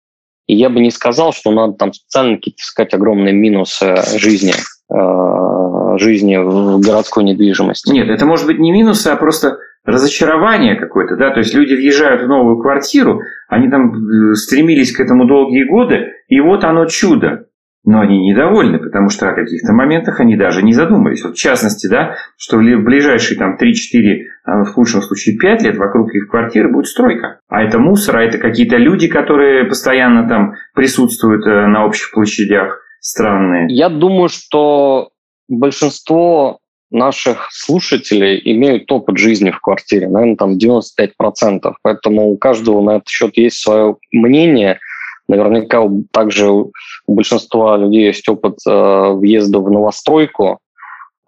и 0.50 0.56
я 0.56 0.72
бы 0.72 0.80
не 0.80 0.90
сказал, 0.90 1.32
что 1.32 1.52
надо 1.52 1.74
там 1.74 1.94
специально 1.94 2.36
какие-то 2.36 2.62
искать 2.62 2.96
огромные 2.96 3.36
минусы 3.36 3.94
жизни, 4.18 4.54
э, 4.92 5.98
жизни 6.00 6.38
в 6.38 6.80
городской 6.80 7.24
недвижимости. 7.24 7.92
Нет, 7.92 8.10
это 8.10 8.26
может 8.26 8.48
быть 8.48 8.58
не 8.58 8.72
минусы, 8.72 9.10
а 9.10 9.16
просто 9.16 9.60
разочарование 9.86 10.76
какое-то, 10.76 11.18
да, 11.18 11.30
то 11.30 11.40
есть 11.40 11.54
люди 11.54 11.76
въезжают 11.76 12.24
в 12.24 12.28
новую 12.28 12.60
квартиру, 12.60 13.22
они 13.48 13.70
там 13.70 13.94
э, 13.94 14.34
стремились 14.34 14.92
к 14.92 15.00
этому 15.00 15.28
долгие 15.28 15.66
годы, 15.66 16.14
и 16.30 16.40
вот 16.42 16.64
оно 16.64 16.86
чудо. 16.86 17.46
Но 17.90 18.02
они 18.02 18.20
недовольны, 18.20 18.78
потому 18.78 19.10
что 19.10 19.30
о 19.30 19.34
каких-то 19.34 19.74
моментах 19.74 20.20
они 20.20 20.36
даже 20.36 20.62
не 20.62 20.74
задумались. 20.74 21.24
Вот 21.24 21.34
в 21.34 21.40
частности, 21.40 21.88
да, 21.88 22.18
что 22.38 22.58
в 22.58 22.62
ближайшие 22.62 23.36
там 23.36 23.58
3-4, 23.60 24.26
а 24.46 24.64
в 24.64 24.74
худшем 24.74 25.02
случае 25.02 25.40
5 25.40 25.64
лет 25.64 25.78
вокруг 25.78 26.14
их 26.14 26.30
квартиры 26.30 26.72
будет 26.72 26.86
стройка. 26.86 27.40
А 27.48 27.64
это 27.64 27.80
мусор, 27.80 28.18
а 28.18 28.24
это 28.24 28.38
какие-то 28.38 28.78
люди, 28.78 29.08
которые 29.08 29.66
постоянно 29.66 30.30
там 30.30 30.54
присутствуют 30.76 31.48
э, 31.48 31.66
на 31.66 31.84
общих 31.84 32.12
площадях 32.12 32.80
странные. 33.02 33.66
Я 33.76 33.90
думаю, 33.90 34.30
что 34.30 35.10
большинство 35.48 36.60
наших 36.92 37.48
слушателей 37.50 38.40
имеют 38.54 38.92
опыт 38.92 39.18
жизни 39.18 39.50
в 39.50 39.62
квартире, 39.62 40.10
наверное, 40.10 40.36
там 40.36 40.58
95%. 40.60 41.74
Поэтому 41.82 42.30
у 42.30 42.38
каждого 42.38 42.84
на 42.84 42.98
этот 42.98 43.10
счет 43.10 43.36
есть 43.36 43.64
свое 43.64 43.96
мнение– 44.12 44.78
Наверняка 45.30 45.88
также 46.12 46.50
у 46.50 46.72
большинства 47.08 47.78
людей 47.78 48.08
есть 48.08 48.28
опыт 48.28 48.56
э, 48.68 48.72
въезда 48.72 49.60
в 49.60 49.70
новостройку, 49.70 50.58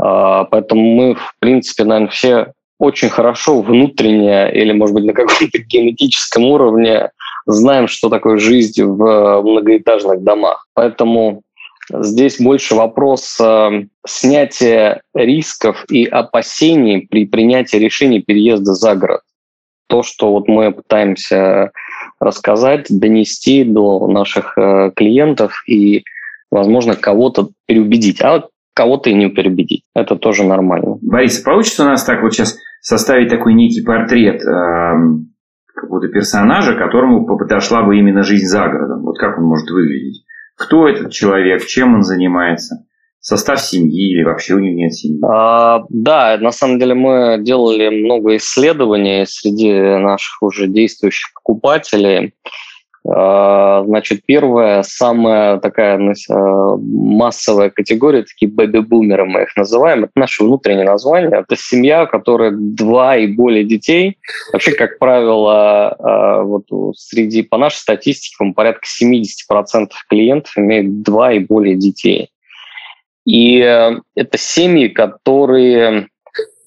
э, 0.04 0.46
поэтому 0.50 0.96
мы, 0.96 1.14
в 1.14 1.36
принципе, 1.40 1.84
наверное, 1.84 2.10
все 2.10 2.54
очень 2.80 3.10
хорошо 3.10 3.62
внутренне 3.62 4.52
или, 4.52 4.72
может 4.72 4.96
быть, 4.96 5.06
на 5.06 5.14
каком-то 5.14 5.60
генетическом 5.70 6.46
уровне 6.46 7.12
знаем, 7.46 7.88
что 7.88 8.10
такое 8.10 8.38
жизнь 8.38 8.84
в 8.84 9.42
многоэтажных 9.44 10.24
домах. 10.24 10.66
Поэтому 10.74 11.44
здесь 11.94 12.42
больше 12.42 12.74
вопрос 12.74 13.40
э, 13.40 13.84
снятия 14.08 15.04
рисков 15.14 15.86
и 15.92 16.06
опасений 16.06 17.08
при 17.08 17.28
принятии 17.28 17.78
решения 17.78 18.20
переезда 18.20 18.74
за 18.74 18.96
город. 18.96 19.22
То, 19.86 20.02
что 20.02 20.32
вот 20.32 20.48
мы 20.48 20.72
пытаемся 20.72 21.72
рассказать, 22.22 22.86
донести 22.90 23.64
до 23.64 24.08
наших 24.08 24.58
э, 24.58 24.92
клиентов 24.96 25.64
и, 25.68 26.04
возможно, 26.52 26.96
кого-то 26.96 27.50
переубедить, 27.66 28.22
а 28.22 28.48
кого-то 28.74 29.10
и 29.10 29.14
не 29.14 29.30
переубедить. 29.30 29.84
Это 29.96 30.16
тоже 30.16 30.44
нормально. 30.44 30.98
Борис, 31.02 31.40
получится 31.40 31.84
у 31.84 31.88
нас 31.88 32.04
так 32.04 32.22
вот 32.22 32.34
сейчас 32.34 32.58
составить 32.80 33.30
такой 33.30 33.54
некий 33.56 33.84
портрет 33.84 34.42
э, 34.44 34.94
какого-то 35.74 36.08
персонажа, 36.10 36.76
которому 36.76 37.26
подошла 37.26 37.82
бы 37.82 37.98
именно 37.98 38.24
жизнь 38.24 38.46
за 38.46 38.68
городом? 38.68 39.02
Вот 39.02 39.18
как 39.18 39.40
он 39.40 39.46
может 39.46 39.70
выглядеть? 39.70 40.24
Кто 40.56 40.88
этот 40.88 41.12
человек, 41.12 41.66
чем 41.66 41.96
он 41.96 42.04
занимается? 42.04 42.86
Состав 43.22 43.62
семьи 43.62 44.14
или 44.14 44.24
вообще 44.24 44.56
у 44.56 44.60
него 44.60 44.76
нет 44.76 44.94
семьи? 44.94 45.20
А, 45.24 45.84
да, 45.90 46.38
на 46.40 46.52
самом 46.52 46.80
деле 46.80 46.94
мы 46.94 47.38
делали 47.40 47.90
много 47.90 48.36
исследований 48.38 49.26
среди 49.28 49.72
наших 49.72 50.42
уже 50.42 50.68
действующих 50.68 51.34
покупателей. 51.34 52.34
А, 53.08 53.84
значит, 53.84 54.22
первая, 54.26 54.84
самая 54.84 55.58
такая 55.58 56.00
а, 56.30 56.78
массовая 56.78 57.72
категория, 57.72 58.24
такие 58.24 58.52
бэби-бумеры 58.52 59.26
мы 59.26 59.44
их 59.44 59.56
называем, 59.56 60.04
это 60.04 60.12
наше 60.16 60.44
внутреннее 60.44 60.86
название. 60.86 61.40
Это 61.40 61.56
семья, 61.56 62.04
у 62.04 62.08
которой 62.08 62.52
два 62.54 63.18
и 63.18 63.28
более 63.28 63.64
детей. 63.64 64.18
Вообще, 64.54 64.74
как 64.74 65.00
правило, 65.00 65.90
а, 65.90 66.44
вот 66.44 66.66
среди, 66.96 67.42
по 67.42 67.58
нашей 67.58 67.78
статистике, 67.78 68.36
порядка 68.56 68.86
70% 68.86 69.90
клиентов 70.08 70.52
имеют 70.58 71.02
два 71.02 71.34
и 71.34 71.40
более 71.40 71.76
детей. 71.76 72.30
И 73.26 73.60
э, 73.60 74.00
это 74.16 74.38
семьи, 74.38 74.88
которые 74.88 76.08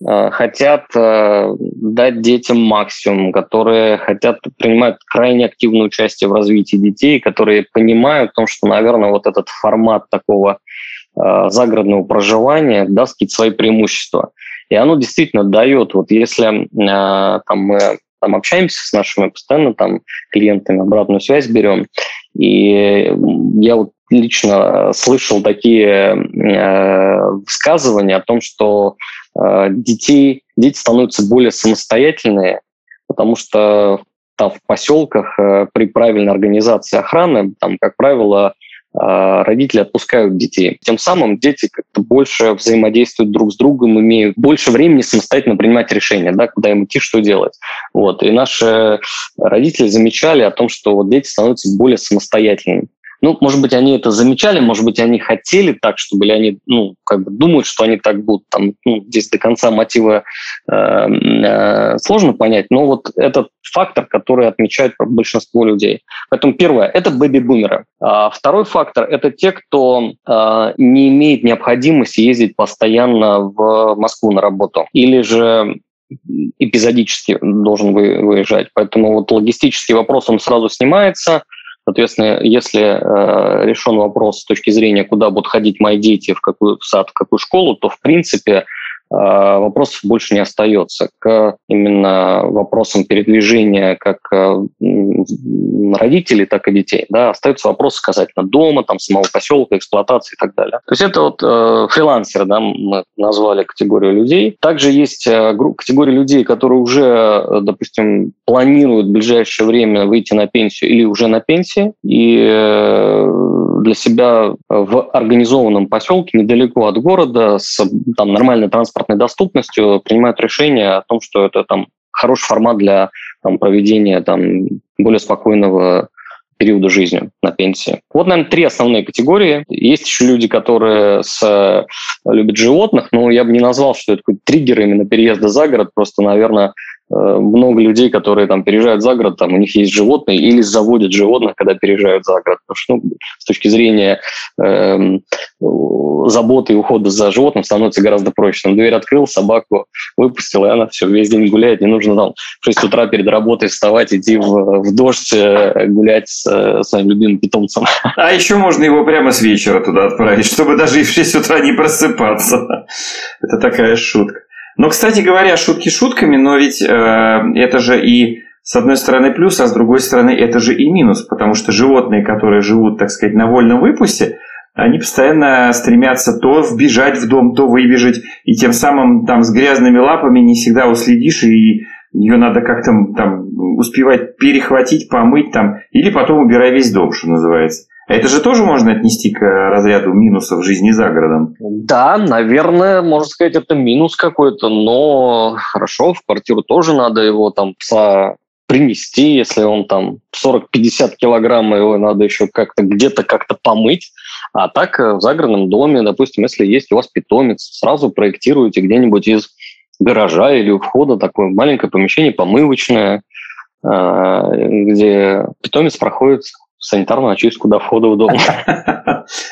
э, 0.07 0.31
хотят 0.31 0.85
э, 0.95 1.55
дать 1.59 2.21
детям 2.21 2.61
максимум, 2.61 3.33
которые 3.33 3.99
хотят 3.99 4.39
принимать 4.59 4.97
крайне 5.07 5.47
активное 5.47 5.83
участие 5.83 6.29
в 6.29 6.35
развитии 6.35 6.77
детей, 6.77 7.21
которые 7.21 7.67
понимают 7.73 8.31
о 8.31 8.35
том, 8.35 8.47
что, 8.47 8.69
наверное, 8.69 9.11
вот 9.11 9.27
этот 9.27 9.49
формат 9.49 10.09
такого 10.11 10.59
загородного 11.17 12.03
проживания 12.03 12.87
даст 12.89 13.13
какие-то 13.13 13.35
свои 13.35 13.51
преимущества. 13.53 14.33
И 14.69 14.75
оно 14.75 14.97
действительно 14.97 15.45
дает, 15.45 15.95
вот 15.95 16.11
если 16.11 16.69
там 16.75 17.59
мы 17.59 17.99
там 18.25 18.35
общаемся 18.35 18.81
с 18.87 18.93
нашими 18.95 19.28
постоянно 19.28 19.75
там 19.75 20.00
клиентами, 20.33 20.81
обратную 20.81 21.21
связь 21.21 21.47
берем, 21.47 21.87
и 22.35 23.12
я 23.61 23.76
вот 23.76 23.90
лично 24.11 24.93
слышал 24.95 25.43
такие 25.43 26.14
э, 26.14 27.21
высказывания 27.31 28.16
о 28.16 28.23
том, 28.23 28.40
что 28.40 28.97
э, 29.38 29.66
детей, 29.71 30.43
дети 30.57 30.78
становятся 30.78 31.28
более 31.28 31.50
самостоятельные, 31.50 32.61
потому 33.09 33.37
что 33.37 34.02
там 34.37 34.50
в 34.50 34.59
поселках 34.66 35.38
э, 35.38 35.66
при 35.75 35.87
правильной 35.87 36.33
организации 36.33 36.99
охраны, 36.99 37.52
там, 37.61 37.76
как 37.78 37.97
правило, 37.97 38.54
родители 38.95 39.81
отпускают 39.81 40.37
детей. 40.37 40.79
Тем 40.83 40.99
самым 40.99 41.39
дети 41.39 41.69
как-то 41.71 42.01
больше 42.01 42.53
взаимодействуют 42.53 43.33
друг 43.33 43.53
с 43.53 43.57
другом, 43.57 43.99
имеют 43.99 44.37
больше 44.37 44.71
времени 44.71 45.03
самостоятельно 45.03 45.57
принимать 45.57 45.91
решения, 45.93 46.33
да, 46.33 46.47
куда 46.47 46.71
им 46.71 46.85
идти, 46.85 47.01
что 47.01 47.21
делать. 47.21 47.55
Вот. 47.93 48.23
И 48.23 48.31
наши 48.31 49.01
родители 49.37 49.89
замечали 49.89 50.43
о 50.43 50.51
том, 50.51 50.69
что 50.69 50.95
вот 50.95 51.11
дети 51.11 51.29
становятся 51.29 51.77
более 51.77 51.99
самостоятельными. 51.99 52.89
Ну, 53.25 53.38
может 53.40 53.62
быть, 53.62 53.73
они 53.73 53.97
это 53.97 54.11
замечали, 54.11 54.61
может 54.61 54.85
быть, 54.85 55.00
они 55.00 55.19
хотели 55.19 55.73
так, 55.73 55.97
чтобы 55.97 56.26
или 56.26 56.33
они, 56.33 56.59
ну, 56.66 56.95
как 57.04 57.25
бы 57.25 57.31
думают, 57.31 57.64
что 57.64 57.85
они 57.85 57.97
так 57.97 58.23
будут. 58.23 58.45
Там, 58.50 58.75
ну, 58.85 59.02
здесь 59.09 59.31
до 59.31 59.38
конца 59.38 59.71
мотива 59.71 60.25
э, 60.71 60.75
э, 60.75 61.99
сложно 62.00 62.35
понять, 62.35 62.66
но 62.69 62.85
вот 62.85 63.09
этот 63.16 63.49
фактор, 63.62 64.04
который 64.04 64.47
отмечает 64.47 64.93
большинство 64.99 65.64
людей. 65.64 66.02
Поэтому 66.28 66.52
первое– 66.52 66.87
это 66.95 67.11
бэби-бумеры. 67.11 67.87
А 67.99 68.28
второй 68.28 68.66
фактор– 68.66 69.04
это 69.11 69.31
те, 69.31 69.52
кто 69.52 70.12
э, 70.28 70.75
не 70.76 71.09
имеет 71.09 71.45
необходимости 71.45 72.21
ездить 72.21 72.57
постоянно 72.57 73.40
в 73.40 73.95
Москву 73.97 74.33
на 74.33 74.43
работу. 74.43 74.85
Или 74.93 75.23
же 75.23 75.81
эпизодически 76.59 77.38
должен 77.40 77.95
выезжать. 77.95 78.69
Поэтому 78.75 79.14
вот 79.14 79.31
логистический 79.31 79.95
вопрос, 79.95 80.28
он 80.28 80.38
сразу 80.40 80.69
снимается– 80.69 81.43
Соответственно, 81.85 82.38
если 82.41 82.81
э, 82.81 83.67
решен 83.67 83.97
вопрос 83.97 84.41
с 84.41 84.45
точки 84.45 84.71
зрения, 84.71 85.05
куда 85.05 85.29
будут 85.31 85.49
ходить 85.49 85.81
мои 85.81 85.99
дети, 85.99 86.33
в 86.33 86.41
какой 86.41 86.79
сад, 86.81 87.11
в 87.11 87.12
какую 87.12 87.38
школу, 87.38 87.76
то, 87.76 87.91
в 87.91 88.00
принципе, 88.00 88.64
вопросов 89.14 90.00
больше 90.04 90.35
не 90.35 90.40
остается. 90.40 91.09
К 91.18 91.56
именно 91.68 92.42
вопросам 92.44 93.04
передвижения 93.04 93.97
как 93.97 94.18
э, 94.33 94.62
родителей, 95.97 96.47
так 96.47 96.68
и 96.68 96.73
детей, 96.73 97.06
да, 97.09 97.30
остаются 97.30 97.68
вопросы 97.68 98.02
касательно 98.02 98.47
дома, 98.47 98.85
там, 98.85 98.99
самого 98.99 99.25
поселка, 99.33 99.76
эксплуатации 99.76 100.35
и 100.35 100.38
так 100.38 100.54
далее. 100.54 100.80
То 100.87 100.92
есть 100.92 101.02
это 101.02 101.21
вот 101.23 101.42
э, 101.42 101.87
фрилансеры, 101.90 102.44
да, 102.44 102.61
мы 102.61 103.04
назвали 103.16 103.64
категорию 103.64 104.14
людей. 104.14 104.56
Также 104.61 104.90
есть 104.90 105.26
э, 105.26 105.56
категория 105.76 106.12
людей, 106.12 106.44
которые 106.44 106.80
уже, 106.80 107.04
э, 107.04 107.61
допустим, 107.62 108.33
планируют 108.44 109.06
в 109.06 109.12
ближайшее 109.12 109.66
время 109.66 110.06
выйти 110.06 110.35
на 110.35 110.47
пенсию 110.47 110.90
или 110.90 111.04
уже 111.04 111.26
на 111.26 111.40
пенсии, 111.40 111.92
и 112.02 112.35
для 113.85 113.94
себя 113.94 114.55
в 114.68 115.11
организованном 115.12 115.88
поселке 115.88 116.38
недалеко 116.38 116.87
от 116.87 116.98
города 116.98 117.59
с 117.59 117.81
там, 118.16 118.33
нормальной 118.33 118.68
транспортной 118.68 119.04
доступностью 119.09 120.01
принимают 120.05 120.40
решение 120.40 120.93
о 120.93 121.03
том, 121.03 121.21
что 121.21 121.45
это 121.45 121.64
там 121.64 121.88
хороший 122.11 122.47
формат 122.47 122.79
для 122.79 123.11
там, 123.43 123.59
проведения 123.59 124.21
там, 124.21 124.69
более 124.99 125.19
спокойного 125.19 126.09
периода 126.57 126.88
жизни 126.88 127.31
на 127.43 127.51
пенсии. 127.51 128.01
Вот, 128.12 128.27
наверное, 128.27 128.51
три 128.51 128.64
основные 128.64 129.05
категории. 129.05 129.64
Есть 129.69 130.07
еще 130.07 130.27
люди, 130.27 130.47
которые 130.47 131.23
с, 131.23 131.87
любят 132.25 132.57
животных, 132.57 133.09
но 133.12 133.31
я 133.31 133.45
бы 133.45 133.53
не 133.53 133.61
назвал, 133.61 133.95
что 133.95 134.12
это 134.12 134.23
какой-то 134.23 134.40
триггер 134.45 134.81
именно 134.81 135.05
переезда 135.05 135.49
за 135.49 135.69
город. 135.69 135.90
Просто, 135.95 136.23
наверное, 136.23 136.73
много 137.14 137.81
людей, 137.81 138.11
которые 138.11 138.46
там 138.46 138.64
переезжают 138.64 139.03
за 139.03 139.14
город, 139.14 139.37
там 139.37 139.53
у 139.53 139.57
них 139.57 139.74
есть 139.77 139.92
животные 139.92 140.38
или 140.38 140.61
заводят 140.61 141.12
животных, 141.12 141.55
когда 141.57 141.74
переезжают 141.74 142.24
за 142.24 142.40
город. 142.40 142.59
Потому 142.66 142.77
что 142.77 142.94
ну, 142.94 143.03
с 143.38 143.44
точки 143.44 143.68
зрения 143.68 144.20
э, 144.62 145.18
заботы 146.27 146.72
и 146.72 146.77
ухода 146.77 147.11
за 147.11 147.31
животным 147.31 147.64
становится 147.64 148.03
гораздо 148.03 148.31
проще. 148.31 148.62
Там 148.64 148.77
дверь 148.77 148.94
открыл, 148.94 149.27
собаку 149.27 149.87
выпустил, 150.16 150.64
и 150.64 150.68
она 150.68 150.87
все, 150.87 151.07
весь 151.07 151.31
день 151.31 151.48
гуляет. 151.48 151.81
Не 151.81 151.87
нужно 151.87 152.16
там 152.16 152.35
в 152.61 152.64
6 152.64 152.85
утра 152.85 153.07
перед 153.07 153.29
работой 153.29 153.68
вставать, 153.68 154.12
идти 154.12 154.37
в, 154.37 154.83
в 154.83 154.94
дождь, 154.94 155.33
э, 155.33 155.87
гулять 155.87 156.29
с 156.29 156.46
э, 156.50 156.83
своим 156.83 157.11
любимым 157.11 157.38
питомцем. 157.38 157.85
А 158.16 158.33
еще 158.33 158.57
можно 158.57 158.85
его 158.85 159.05
прямо 159.05 159.33
с 159.33 159.42
вечера 159.42 159.81
туда 159.81 160.07
отправить, 160.07 160.46
чтобы 160.46 160.77
даже 160.77 161.00
и 161.00 161.05
в 161.05 161.11
6 161.11 161.35
утра 161.37 161.61
не 161.61 161.72
просыпаться. 161.72 162.87
Это 163.42 163.59
такая 163.59 163.96
шутка. 163.96 164.40
Но, 164.77 164.89
кстати 164.89 165.21
говоря, 165.21 165.57
шутки 165.57 165.89
шутками, 165.89 166.37
но 166.37 166.57
ведь 166.57 166.83
э, 166.83 166.87
это 166.87 167.79
же 167.79 168.05
и 168.05 168.43
с 168.63 168.77
одной 168.77 168.97
стороны 168.97 169.33
плюс, 169.33 169.61
а 169.61 169.67
с 169.67 169.75
другой 169.75 170.01
стороны 170.01 170.31
это 170.31 170.59
же 170.59 170.75
и 170.75 170.91
минус, 170.91 171.23
потому 171.23 171.55
что 171.55 171.71
животные, 171.71 172.25
которые 172.25 172.63
живут, 172.63 172.99
так 172.99 173.11
сказать, 173.11 173.35
на 173.35 173.47
вольном 173.47 173.81
выпусте, 173.81 174.39
они 174.75 174.99
постоянно 174.99 175.73
стремятся 175.73 176.39
то 176.39 176.63
вбежать 176.63 177.19
в 177.19 177.29
дом, 177.29 177.55
то 177.55 177.69
выбежать, 177.69 178.23
и 178.45 178.55
тем 178.55 178.73
самым 178.73 179.27
там 179.27 179.43
с 179.43 179.53
грязными 179.53 179.99
лапами 179.99 180.41
не 180.41 180.55
всегда 180.55 180.89
уследишь, 180.89 181.45
и 181.45 181.87
ее 182.13 182.37
надо 182.37 182.61
как-то 182.61 182.91
там 183.17 183.47
успевать 183.77 184.37
перехватить, 184.37 185.09
помыть 185.09 185.53
там, 185.53 185.77
или 185.91 186.11
потом 186.11 186.39
убирай 186.39 186.73
весь 186.73 186.93
дом, 186.93 187.13
что 187.13 187.29
называется. 187.29 187.87
Это 188.07 188.29
же 188.29 188.40
тоже 188.40 188.64
можно 188.64 188.93
отнести 188.93 189.33
к 189.33 189.40
разряду 189.40 190.12
минусов 190.12 190.64
жизни 190.64 190.90
за 190.90 191.09
городом. 191.09 191.55
Да, 191.59 192.19
наверное, 192.19 193.01
можно 193.03 193.27
сказать, 193.27 193.57
это 193.57 193.75
минус 193.75 194.17
какой-то, 194.17 194.69
но 194.69 195.57
хорошо, 195.59 196.12
в 196.12 196.23
квартиру 196.25 196.62
тоже 196.62 196.95
надо 196.95 197.23
его 197.23 197.51
там 197.51 197.75
пса 197.75 198.37
принести, 198.67 199.35
если 199.35 199.62
он 199.62 199.87
там 199.87 200.19
40-50 200.35 201.17
килограмм, 201.19 201.75
его 201.75 201.99
надо 201.99 202.25
еще 202.25 202.49
как-то 202.49 202.83
где-то 202.83 203.23
как-то 203.23 203.57
помыть. 203.62 204.12
А 204.53 204.69
так 204.69 204.99
э, 204.99 205.14
в 205.14 205.21
загородном 205.21 205.69
доме, 205.69 206.03
допустим, 206.03 206.45
если 206.45 206.64
есть 206.64 206.90
у 206.90 206.97
вас 206.97 207.07
питомец, 207.09 207.62
сразу 207.62 208.11
проектируете 208.11 208.81
где-нибудь 208.81 209.29
из 209.29 209.51
гаража 210.01 210.55
или 210.55 210.71
у 210.71 210.79
входа 210.79 211.17
такое 211.17 211.51
маленькое 211.51 211.90
помещение 211.90 212.33
помывочное, 212.33 213.23
э, 213.85 214.43
где 214.87 215.47
питомец 215.62 215.97
проходит 215.97 216.43
санитарную 216.85 217.33
очистку 217.33 217.68
до 217.68 217.79
входа 217.79 218.09
в 218.09 218.16
дом. 218.16 218.31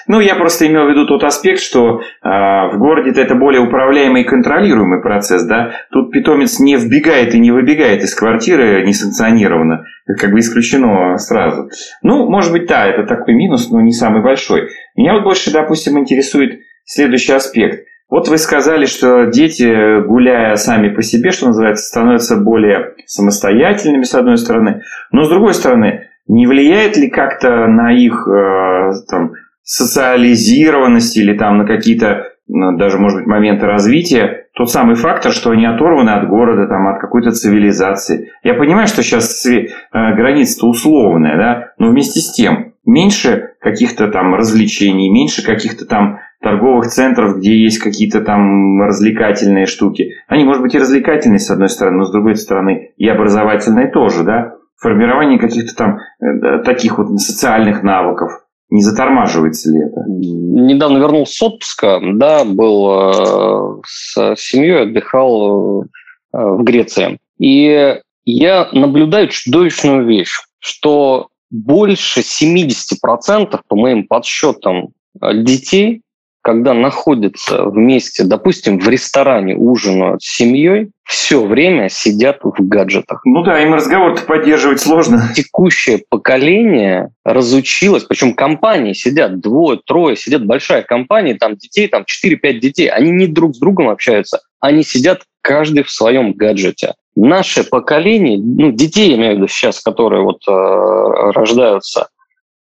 Ну, 0.06 0.20
я 0.20 0.34
просто 0.34 0.66
имел 0.66 0.84
в 0.84 0.90
виду 0.90 1.06
тот 1.06 1.24
аспект, 1.24 1.58
что 1.58 2.00
э, 2.00 2.28
в 2.28 2.74
городе 2.78 3.18
это 3.18 3.34
более 3.34 3.62
управляемый 3.62 4.20
и 4.20 4.26
контролируемый 4.26 5.00
процесс, 5.00 5.44
да. 5.44 5.70
Тут 5.90 6.10
питомец 6.10 6.58
не 6.60 6.76
вбегает 6.76 7.34
и 7.34 7.40
не 7.40 7.50
выбегает 7.50 8.02
из 8.02 8.14
квартиры 8.14 8.84
несанкционированно, 8.84 9.84
это 10.06 10.20
как 10.20 10.32
бы 10.32 10.40
исключено 10.40 11.16
сразу. 11.16 11.70
Ну, 12.02 12.28
может 12.28 12.52
быть, 12.52 12.66
да, 12.66 12.86
это 12.86 13.04
такой 13.04 13.34
минус, 13.34 13.70
но 13.70 13.80
не 13.80 13.92
самый 13.92 14.22
большой. 14.22 14.68
Меня 14.94 15.14
вот 15.14 15.22
больше, 15.22 15.50
допустим, 15.50 15.98
интересует 15.98 16.60
следующий 16.84 17.32
аспект. 17.32 17.86
Вот 18.10 18.28
вы 18.28 18.36
сказали, 18.36 18.84
что 18.84 19.24
дети, 19.24 20.04
гуляя 20.06 20.56
сами 20.56 20.94
по 20.94 21.00
себе, 21.00 21.30
что 21.30 21.46
называется, 21.46 21.86
становятся 21.86 22.36
более 22.36 22.92
самостоятельными, 23.06 24.02
с 24.02 24.14
одной 24.14 24.36
стороны, 24.36 24.82
но 25.12 25.24
с 25.24 25.30
другой 25.30 25.54
стороны, 25.54 26.08
не 26.26 26.46
влияет 26.46 26.96
ли 26.96 27.10
как-то 27.10 27.66
на 27.66 27.92
их 27.92 28.26
э, 28.28 28.92
там, 29.08 29.32
социализированность 29.62 31.16
или 31.16 31.36
там 31.36 31.58
на 31.58 31.66
какие-то 31.66 32.32
ну, 32.48 32.76
даже, 32.76 32.98
может 32.98 33.20
быть, 33.20 33.26
моменты 33.26 33.66
развития, 33.66 34.46
тот 34.54 34.70
самый 34.70 34.94
фактор, 34.94 35.32
что 35.32 35.50
они 35.50 35.64
оторваны 35.64 36.10
от 36.10 36.28
города, 36.28 36.66
там, 36.66 36.86
от 36.88 37.00
какой-то 37.00 37.30
цивилизации. 37.30 38.30
Я 38.42 38.54
понимаю, 38.54 38.86
что 38.88 39.02
сейчас 39.02 39.46
э, 39.46 39.68
граница-то 39.90 40.68
условная, 40.68 41.38
да, 41.38 41.72
но 41.78 41.88
вместе 41.88 42.20
с 42.20 42.32
тем 42.32 42.74
меньше 42.84 43.52
каких-то 43.60 44.08
там 44.08 44.34
развлечений, 44.34 45.08
меньше 45.08 45.44
каких-то 45.44 45.86
там 45.86 46.18
торговых 46.42 46.88
центров, 46.88 47.38
где 47.38 47.56
есть 47.56 47.78
какие-то 47.78 48.20
там 48.20 48.82
развлекательные 48.82 49.66
штуки. 49.66 50.16
Они, 50.26 50.44
может 50.44 50.62
быть, 50.62 50.74
и 50.74 50.78
развлекательные, 50.78 51.38
с 51.38 51.50
одной 51.50 51.68
стороны, 51.68 51.98
но 51.98 52.04
с 52.04 52.12
другой 52.12 52.34
стороны 52.34 52.92
и 52.96 53.08
образовательные 53.08 53.90
тоже, 53.90 54.24
да 54.24 54.54
формирование 54.76 55.38
каких-то 55.38 55.74
там 55.74 55.98
э, 56.20 56.58
таких 56.64 56.98
вот 56.98 57.18
социальных 57.20 57.82
навыков. 57.82 58.44
Не 58.70 58.82
затормаживается 58.82 59.70
ли 59.70 59.80
это? 59.80 60.02
Недавно 60.08 60.98
вернулся 60.98 61.34
с 61.34 61.42
отпуска, 61.42 62.00
да, 62.14 62.44
был 62.44 62.90
э, 62.90 63.80
с 63.86 64.34
семьей, 64.36 64.82
отдыхал 64.82 65.84
э, 65.84 65.86
в 66.32 66.62
Греции. 66.62 67.18
И 67.38 68.00
я 68.24 68.68
наблюдаю 68.72 69.28
чудовищную 69.28 70.06
вещь, 70.06 70.40
что 70.58 71.28
больше 71.50 72.20
70% 72.20 73.60
по 73.68 73.76
моим 73.76 74.06
подсчетам 74.06 74.88
детей 75.20 76.01
когда 76.42 76.74
находятся 76.74 77.64
вместе, 77.64 78.24
допустим, 78.24 78.80
в 78.80 78.88
ресторане 78.88 79.56
ужинают 79.56 80.22
с 80.22 80.36
семьей, 80.36 80.90
все 81.04 81.44
время 81.44 81.88
сидят 81.88 82.40
в 82.42 82.54
гаджетах. 82.58 83.22
Ну 83.24 83.42
да, 83.44 83.62
им 83.62 83.74
разговор-то 83.74 84.22
поддерживать 84.22 84.80
сложно. 84.80 85.30
Текущее 85.34 86.02
поколение 86.08 87.10
разучилось, 87.24 88.04
причем 88.04 88.34
компании 88.34 88.92
сидят, 88.92 89.40
двое, 89.40 89.80
трое, 89.84 90.16
сидят 90.16 90.44
большая 90.44 90.82
компания, 90.82 91.34
там 91.34 91.56
детей, 91.56 91.86
там 91.86 92.02
4-5 92.02 92.58
детей, 92.58 92.88
они 92.88 93.12
не 93.12 93.28
друг 93.28 93.54
с 93.54 93.58
другом 93.58 93.88
общаются, 93.88 94.40
они 94.58 94.82
сидят 94.82 95.22
каждый 95.42 95.84
в 95.84 95.90
своем 95.90 96.32
гаджете. 96.32 96.94
Наше 97.14 97.62
поколение, 97.62 98.38
ну, 98.38 98.72
детей, 98.72 99.10
я 99.10 99.16
имею 99.16 99.34
в 99.34 99.36
виду 99.36 99.48
сейчас, 99.48 99.80
которые 99.80 100.22
вот 100.22 100.42
э, 100.48 101.30
рождаются, 101.32 102.08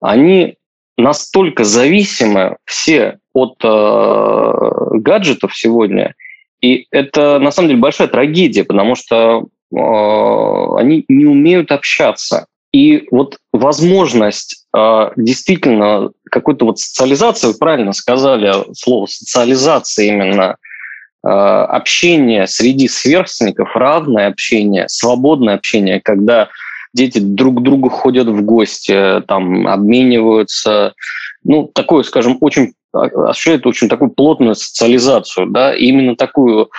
они 0.01 0.57
настолько 0.97 1.65
зависимы 1.65 2.57
все 2.65 3.19
от 3.39 3.57
э, 3.63 4.99
гаджетов 4.99 5.57
сегодня, 5.57 6.15
и 6.61 6.87
это 6.91 7.39
на 7.39 7.51
самом 7.51 7.69
деле 7.69 7.81
большая 7.81 8.09
трагедия, 8.09 8.65
потому 8.65 8.95
что 8.95 9.47
э, 9.75 9.77
они 10.77 11.05
не 11.09 11.27
умеют 11.27 11.71
общаться. 11.71 12.47
И 12.73 13.07
вот 13.11 13.39
возможность 13.53 14.67
э, 14.77 15.11
действительно 15.17 16.11
какой-то 16.31 16.67
вот 16.67 16.79
социализации, 16.79 17.49
вы 17.49 17.55
правильно 17.55 17.93
сказали 17.93 18.53
слово 18.75 19.07
социализация 19.07 20.07
именно, 20.07 20.57
э, 21.25 21.29
общение 21.29 22.47
среди 22.47 22.89
сверстников, 22.89 23.75
равное 23.75 24.27
общение, 24.27 24.89
свободное 24.89 25.55
общение, 25.55 26.01
когда 26.01 26.49
дети 26.93 27.19
друг 27.21 27.61
к 27.61 27.63
другу 27.63 27.89
ходят 27.89 28.29
в 28.29 28.43
гости, 28.43 29.23
там, 29.27 29.67
обмениваются. 29.67 30.95
Ну, 31.45 31.71
такое, 31.73 32.03
скажем, 32.03 32.37
очень 32.41 32.75
осуществляет 32.93 33.67
очень 33.67 33.89
такую 33.89 34.11
плотную 34.11 34.55
социализацию, 34.55 35.47
да, 35.47 35.75
именно 35.75 36.17
такую 36.17 36.71